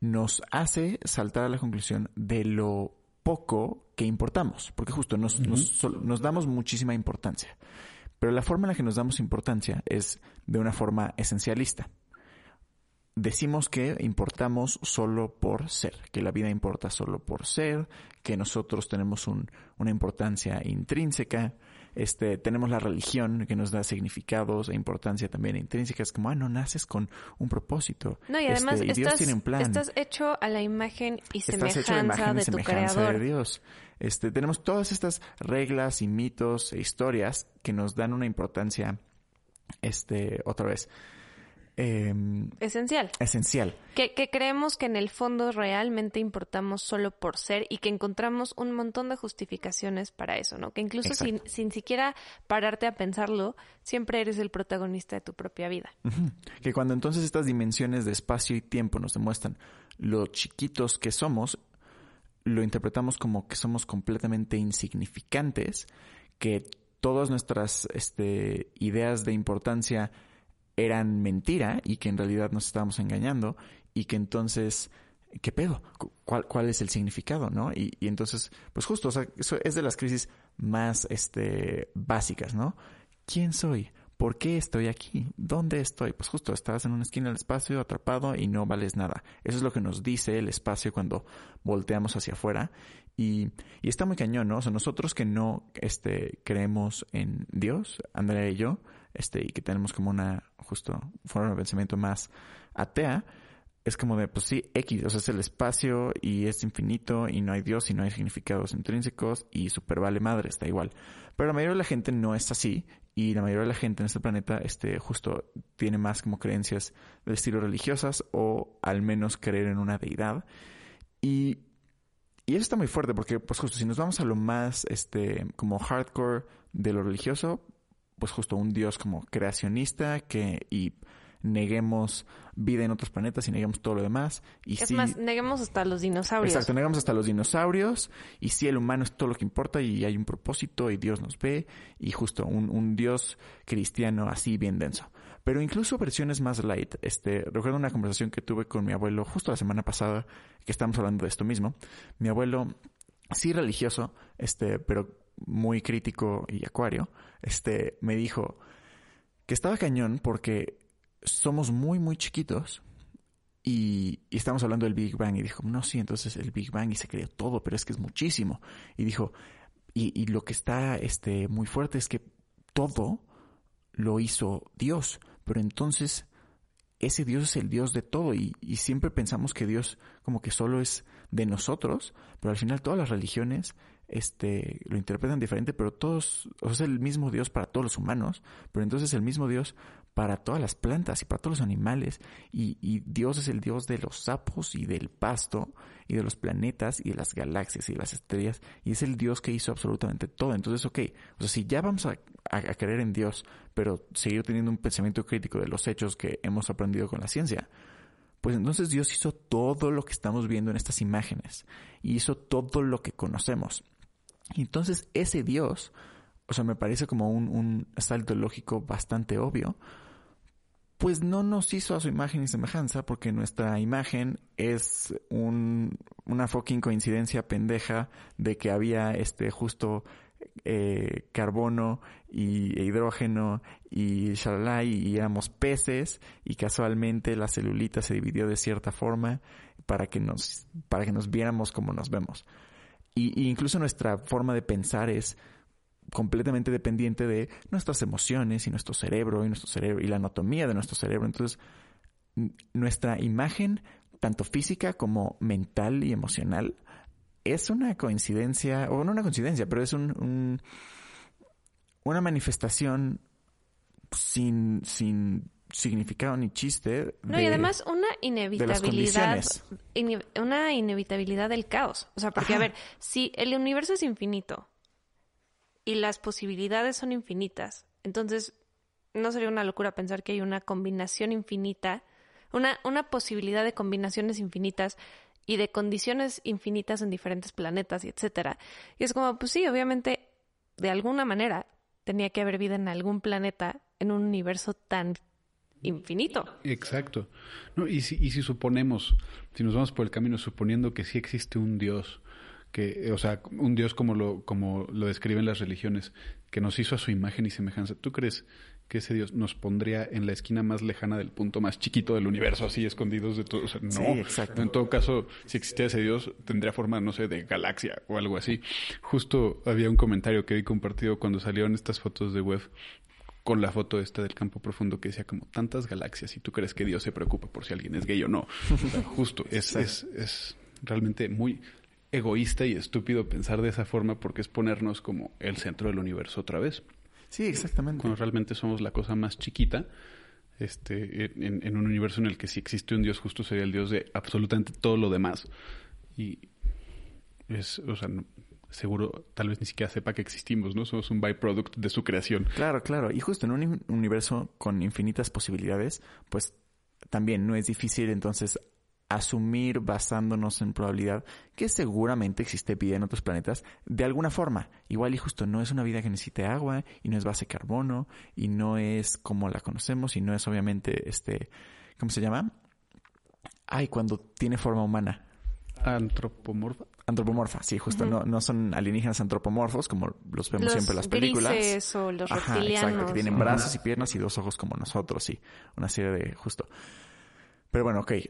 [0.00, 6.20] nos hace saltar a la conclusión de lo poco que importamos, porque justo nos, nos,
[6.20, 7.56] damos muchísima importancia.
[8.18, 11.88] Pero la forma en la que nos damos importancia es de una forma esencialista.
[13.16, 17.88] decimos que importamos solo por ser, que la vida importa solo por ser,
[18.24, 19.48] que nosotros tenemos un,
[19.78, 21.54] una importancia intrínseca,
[21.94, 26.02] este, tenemos la religión que nos da significados e importancia también intrínseca.
[26.02, 28.18] Es como, ah, no naces con un propósito.
[28.28, 29.62] No, y además Este, Dios estás, tiene un plan.
[29.62, 32.50] estás hecho a la imagen y Estás semejanza hecho a la imagen y de tu
[32.52, 33.18] semejanza creador.
[33.18, 33.62] de Dios.
[34.00, 38.98] Este, tenemos todas estas reglas y mitos e historias que nos dan una importancia,
[39.82, 40.88] este, otra vez,
[41.76, 43.10] em, Esencial.
[43.18, 43.74] esencial.
[43.94, 48.54] Que, que creemos que en el fondo realmente importamos solo por ser y que encontramos
[48.56, 50.72] un montón de justificaciones para eso, ¿no?
[50.72, 52.14] Que incluso sin, sin siquiera
[52.46, 55.94] pararte a pensarlo, siempre eres el protagonista de tu propia vida.
[56.62, 59.58] Que cuando entonces estas dimensiones de espacio y tiempo nos demuestran
[59.98, 61.58] lo chiquitos que somos,
[62.44, 65.86] lo interpretamos como que somos completamente insignificantes,
[66.38, 66.68] que
[67.00, 70.10] todas nuestras este, ideas de importancia
[70.76, 73.56] eran mentira y que en realidad nos estábamos engañando
[73.94, 74.90] y que entonces,
[75.40, 75.82] ¿qué pedo?
[75.98, 77.72] Cu- ¿Cuál, cuál es el significado, no?
[77.72, 82.54] Y, y entonces, pues justo, o sea, eso es de las crisis más este, básicas,
[82.54, 82.76] ¿no?
[83.26, 83.90] ¿Quién soy?
[84.16, 85.26] ¿Por qué estoy aquí?
[85.36, 86.12] ¿Dónde estoy?
[86.12, 89.24] Pues justo estás en una esquina del espacio atrapado y no vales nada.
[89.42, 91.24] Eso es lo que nos dice el espacio cuando
[91.64, 92.70] volteamos hacia afuera.
[93.16, 93.48] Y,
[93.82, 94.58] y está muy cañón, ¿no?
[94.58, 98.78] O sea, nosotros que no este, creemos en Dios, Andrea y yo,
[99.14, 102.30] este, y que tenemos como una, justo, forma de pensamiento más
[102.74, 103.24] atea,
[103.84, 107.42] es como de, pues sí, X, o sea, es el espacio y es infinito y
[107.42, 110.90] no hay Dios y no hay significados intrínsecos y super vale madre, está igual.
[111.36, 114.02] Pero la mayoría de la gente no es así y la mayoría de la gente
[114.02, 116.94] en este planeta, este, justo tiene más como creencias
[117.26, 120.46] del estilo religiosas o al menos creer en una deidad.
[121.20, 121.58] Y,
[122.46, 125.46] y eso está muy fuerte porque, pues justo, si nos vamos a lo más, este,
[125.56, 127.60] como hardcore de lo religioso,
[128.18, 130.94] pues justo un Dios como creacionista que, y
[131.44, 134.42] neguemos vida en otros planetas y neguemos todo lo demás.
[134.64, 136.54] Y Es sí, más, neguemos hasta los dinosaurios.
[136.54, 138.10] Exacto, negamos hasta los dinosaurios
[138.40, 141.20] y sí, el humano es todo lo que importa y hay un propósito y Dios
[141.20, 141.66] nos ve
[141.98, 145.10] y justo un, un Dios cristiano así bien denso.
[145.44, 149.50] Pero incluso versiones más light, este, recuerdo una conversación que tuve con mi abuelo justo
[149.50, 150.26] la semana pasada
[150.64, 151.74] que estábamos hablando de esto mismo.
[152.18, 152.74] Mi abuelo,
[153.30, 157.08] sí religioso, este, pero muy crítico y acuario,
[157.42, 158.58] este, me dijo
[159.46, 160.78] que estaba cañón porque
[161.22, 162.82] somos muy, muy chiquitos
[163.62, 166.96] y, estamos hablando del Big Bang y dijo, no, sí, entonces el Big Bang y
[166.96, 168.60] se creó todo, pero es que es muchísimo.
[168.96, 169.32] Y dijo,
[169.94, 172.20] y, y lo que está este, muy fuerte es que
[172.74, 173.24] todo
[173.92, 176.26] lo hizo Dios, pero entonces
[176.98, 180.50] ese Dios es el Dios de todo y, y siempre pensamos que Dios como que
[180.50, 183.74] solo es de nosotros, pero al final todas las religiones
[184.08, 187.98] este, lo interpretan diferente, pero todos, o sea, es el mismo Dios para todos los
[187.98, 188.42] humanos,
[188.72, 189.74] pero entonces el mismo Dios
[190.14, 192.20] para todas las plantas y para todos los animales,
[192.52, 195.74] y, Dios es el Dios de los sapos y del pasto,
[196.06, 199.16] y de los planetas y de las galaxias y de las estrellas, y es el
[199.16, 200.54] Dios que hizo absolutamente todo.
[200.54, 200.98] Entonces, ok,
[201.38, 202.10] o sea, si ya vamos a,
[202.50, 206.38] a, a creer en Dios, pero seguir teniendo un pensamiento crítico de los hechos que
[206.42, 207.68] hemos aprendido con la ciencia,
[208.44, 211.64] pues entonces Dios hizo todo lo que estamos viendo en estas imágenes
[212.02, 213.82] y hizo todo lo que conocemos.
[214.56, 215.92] Entonces ese Dios,
[216.46, 219.76] o sea, me parece como un, un salto lógico bastante obvio,
[220.98, 226.48] pues no nos hizo a su imagen y semejanza porque nuestra imagen es un, una
[226.48, 230.04] fucking coincidencia pendeja de que había este justo
[230.64, 238.14] eh, carbono y e hidrógeno y shalala y éramos peces y casualmente la celulita se
[238.14, 239.40] dividió de cierta forma
[239.86, 242.46] para que nos para que nos viéramos como nos vemos
[243.14, 245.36] y, incluso nuestra forma de pensar es
[246.12, 250.74] completamente dependiente de nuestras emociones y nuestro cerebro y nuestro cerebro y la anatomía de
[250.74, 251.26] nuestro cerebro.
[251.26, 251.58] Entonces
[252.72, 253.82] nuestra imagen
[254.20, 256.76] tanto física como mental y emocional
[257.44, 260.62] es una coincidencia, o no una coincidencia, pero es un, un
[262.04, 263.20] una manifestación
[264.12, 267.04] sin, sin significado ni chiste.
[267.04, 269.44] De, No, y además una inevitabilidad,
[270.40, 272.08] una inevitabilidad del caos.
[272.14, 274.68] O sea, porque, a ver, si el universo es infinito
[275.84, 278.54] y las posibilidades son infinitas, entonces
[279.14, 282.04] no sería una locura pensar que hay una combinación infinita,
[282.52, 284.96] una, una posibilidad de combinaciones infinitas
[285.44, 288.58] y de condiciones infinitas en diferentes planetas y etcétera.
[288.98, 290.28] Y es como, pues sí, obviamente,
[290.76, 291.66] de alguna manera
[292.04, 295.14] tenía que haber vida en algún planeta en un universo tan
[295.84, 296.44] infinito.
[296.64, 297.28] Exacto.
[297.76, 299.16] No, y, si, y si suponemos,
[299.54, 302.20] si nos vamos por el camino suponiendo que sí existe un Dios,
[302.72, 306.12] que, o sea, un Dios como lo, como lo describen las religiones,
[306.50, 308.44] que nos hizo a su imagen y semejanza, ¿tú crees
[308.88, 312.26] que ese Dios nos pondría en la esquina más lejana del punto más chiquito del
[312.26, 313.64] universo, así escondidos de todo.
[313.64, 313.90] O sea, no.
[313.90, 314.62] Sí, exacto.
[314.62, 318.36] En todo caso, si existiera ese Dios, tendría forma, no sé, de galaxia o algo
[318.36, 318.60] así.
[319.00, 322.60] Justo había un comentario que vi compartido cuando salieron estas fotos de web
[323.44, 326.74] con la foto esta del campo profundo que decía como tantas galaxias y tú crees
[326.74, 328.48] que Dios se preocupa por si alguien es gay o no.
[328.72, 331.60] O sea, justo, es, es, es realmente muy
[332.10, 336.40] egoísta y estúpido pensar de esa forma porque es ponernos como el centro del universo
[336.40, 336.82] otra vez.
[337.28, 338.00] Sí, exactamente.
[338.00, 339.86] Cuando realmente somos la cosa más chiquita
[340.58, 343.72] este, en, en un universo en el que si existe un Dios justo sería el
[343.72, 345.48] Dios de absolutamente todo lo demás.
[346.16, 346.38] Y
[347.48, 348.24] es, o sea, no-
[348.74, 350.84] seguro tal vez ni siquiera sepa que existimos, ¿no?
[350.84, 352.48] Somos un byproduct de su creación.
[352.54, 353.12] Claro, claro.
[353.12, 356.54] Y justo en un universo con infinitas posibilidades, pues
[357.08, 358.58] también no es difícil entonces
[359.08, 364.70] asumir basándonos en probabilidad que seguramente existe vida en otros planetas de alguna forma.
[364.88, 367.48] Igual y justo no es una vida que necesite agua y no es base de
[367.48, 371.48] carbono y no es como la conocemos y no es obviamente este,
[371.98, 372.50] ¿cómo se llama?
[373.66, 375.26] Ay, cuando tiene forma humana.
[375.84, 376.86] Antropomorfa.
[377.06, 378.06] Antropomorfa, sí, justo.
[378.06, 381.52] no, no son alienígenas antropomorfos como los vemos siempre en las películas.
[381.52, 382.90] grises o los Ajá, reptilianos.
[382.90, 385.38] exacto, que tienen brazos y piernas y dos ojos como nosotros, sí.
[385.76, 386.66] Una serie de justo.
[387.70, 388.28] Pero bueno, ok, eh,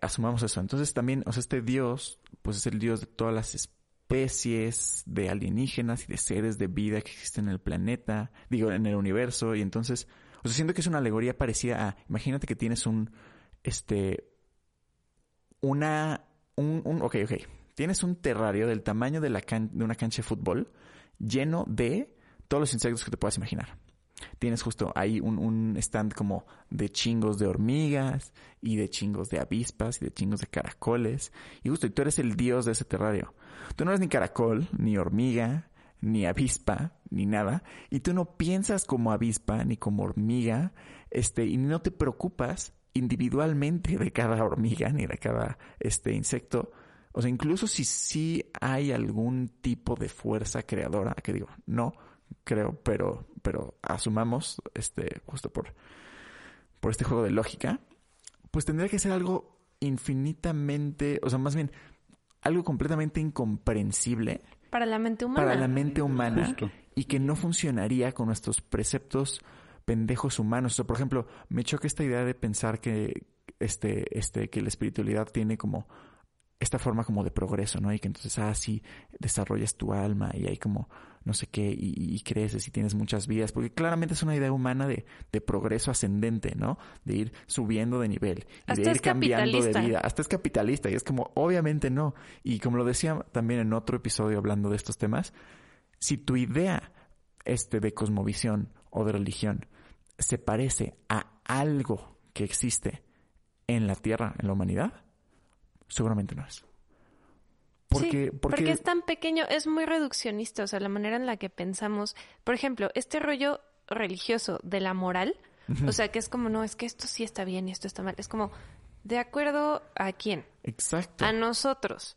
[0.00, 0.60] asumamos eso.
[0.60, 5.30] Entonces también, o sea, este Dios, pues es el Dios de todas las especies de
[5.30, 9.54] alienígenas y de seres de vida que existen en el planeta, digo, en el universo.
[9.56, 10.06] Y entonces,
[10.44, 13.10] o sea, siento que es una alegoría parecida a, imagínate que tienes un,
[13.64, 14.30] este,
[15.62, 17.32] una, un, un ok, ok.
[17.74, 20.72] Tienes un terrario del tamaño de, la can- de una cancha de fútbol
[21.18, 22.14] lleno de
[22.48, 23.78] todos los insectos que te puedas imaginar.
[24.38, 29.40] Tienes justo ahí un, un stand como de chingos de hormigas y de chingos de
[29.40, 31.32] avispas y de chingos de caracoles.
[31.62, 33.34] Y justo, y tú eres el dios de ese terrario.
[33.76, 35.68] Tú no eres ni caracol, ni hormiga,
[36.00, 37.64] ni avispa, ni nada.
[37.90, 40.72] Y tú no piensas como avispa, ni como hormiga,
[41.10, 46.70] este, y no te preocupas individualmente de cada hormiga, ni de cada este insecto.
[47.16, 51.94] O sea, incluso si sí hay algún tipo de fuerza creadora, que digo, no
[52.42, 55.72] creo, pero, pero asumamos, este, justo por,
[56.80, 57.78] por este juego de lógica,
[58.50, 61.70] pues tendría que ser algo infinitamente, o sea, más bien,
[62.42, 65.46] algo completamente incomprensible Para la mente humana.
[65.46, 66.70] para la mente humana Justo.
[66.96, 69.40] y que no funcionaría con nuestros preceptos
[69.84, 70.72] pendejos humanos.
[70.72, 73.24] O sea, por ejemplo, me choca esta idea de pensar que
[73.60, 75.86] este, este, que la espiritualidad tiene como
[76.64, 77.92] esta forma como de progreso, ¿no?
[77.92, 78.82] Y que entonces, ah, sí,
[79.18, 80.88] desarrollas tu alma y hay como
[81.24, 84.52] no sé qué, y, y creces y tienes muchas vidas, porque claramente es una idea
[84.52, 86.78] humana de, de progreso ascendente, ¿no?
[87.04, 90.00] De ir subiendo de nivel y Hasta de ir cambiando de vida.
[90.00, 92.14] Hasta es capitalista y es como, obviamente no.
[92.42, 95.32] Y como lo decía también en otro episodio hablando de estos temas,
[95.98, 96.92] si tu idea
[97.46, 99.66] este de cosmovisión o de religión
[100.18, 103.02] se parece a algo que existe
[103.66, 105.03] en la Tierra, en la humanidad,
[105.88, 106.64] seguramente no es.
[107.88, 111.26] Porque, Sí, porque, porque es tan pequeño, es muy reduccionista, o sea, la manera en
[111.26, 115.36] la que pensamos, por ejemplo, este rollo religioso de la moral,
[115.86, 118.02] o sea, que es como, no, es que esto sí está bien y esto está
[118.02, 118.50] mal, es como,
[119.04, 120.44] ¿de acuerdo a quién?
[120.62, 121.24] exacto.
[121.24, 122.16] A nosotros.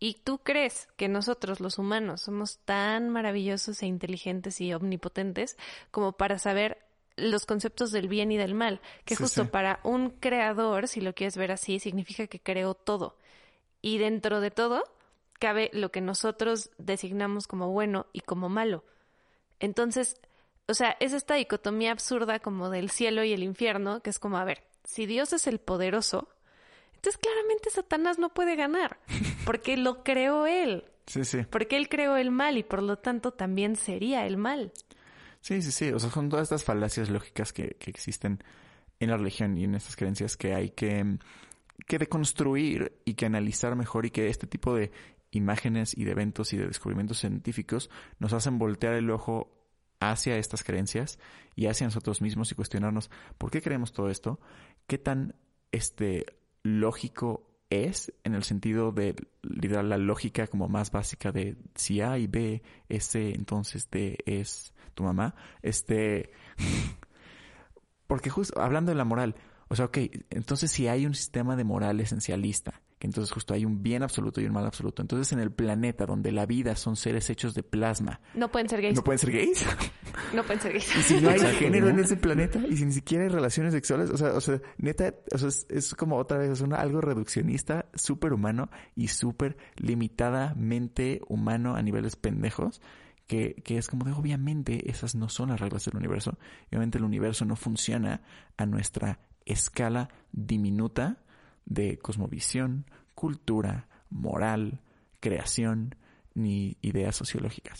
[0.00, 5.56] ¿Y tú crees que nosotros, los humanos, somos tan maravillosos e inteligentes y omnipotentes
[5.90, 6.78] como para saber
[7.18, 8.80] los conceptos del bien y del mal?
[9.04, 9.48] Que Sí, justo sí.
[9.50, 13.16] para un creador, si lo quieres ver así, significa que creó todo.
[13.82, 14.84] Y dentro de todo
[15.38, 18.84] cabe lo que nosotros designamos como bueno y como malo.
[19.60, 20.16] Entonces,
[20.66, 24.38] o sea, es esta dicotomía absurda como del cielo y el infierno, que es como,
[24.38, 26.28] a ver, si Dios es el poderoso,
[26.94, 28.98] entonces claramente Satanás no puede ganar,
[29.46, 31.38] porque lo creó él, Sí, sí.
[31.50, 34.72] porque él creó el mal y por lo tanto también sería el mal.
[35.48, 35.92] Sí, sí, sí.
[35.92, 38.44] O sea, son todas estas falacias lógicas que, que existen
[39.00, 41.16] en la religión y en estas creencias que hay que,
[41.86, 44.92] que deconstruir y que analizar mejor y que este tipo de
[45.30, 47.88] imágenes y de eventos y de descubrimientos científicos
[48.18, 49.50] nos hacen voltear el ojo
[50.00, 51.18] hacia estas creencias
[51.56, 54.38] y hacia nosotros mismos y cuestionarnos por qué creemos todo esto,
[54.86, 55.34] qué tan
[55.72, 56.26] este
[56.62, 62.18] lógico es en el sentido de literal la lógica como más básica de si A
[62.18, 65.34] y B es C, entonces D es tu mamá.
[65.62, 66.30] Este
[68.06, 69.36] porque justo hablando de la moral,
[69.68, 69.98] o sea, ok,
[70.30, 74.40] entonces si hay un sistema de moral esencialista, que entonces justo hay un bien absoluto
[74.40, 77.62] y un mal absoluto, entonces en el planeta donde la vida son seres hechos de
[77.62, 78.96] plasma, No pueden ser gays.
[78.96, 79.64] ¿no pueden ser gays?
[80.34, 80.96] No pueden ser gays.
[80.96, 81.92] Y si no hay Exacto, género ¿no?
[81.92, 85.14] en ese planeta y si ni siquiera hay relaciones sexuales, o sea, o sea, neta,
[85.32, 89.56] o sea, es, es como otra vez, es una, algo reduccionista, súper humano y súper
[89.76, 92.80] limitadamente humano a niveles pendejos
[93.26, 96.38] que, que es como de obviamente esas no son las reglas del universo.
[96.70, 98.22] Obviamente el universo no funciona
[98.56, 101.18] a nuestra escala diminuta
[101.68, 104.80] de cosmovisión, cultura, moral,
[105.20, 105.94] creación,
[106.34, 107.78] ni ideas sociológicas.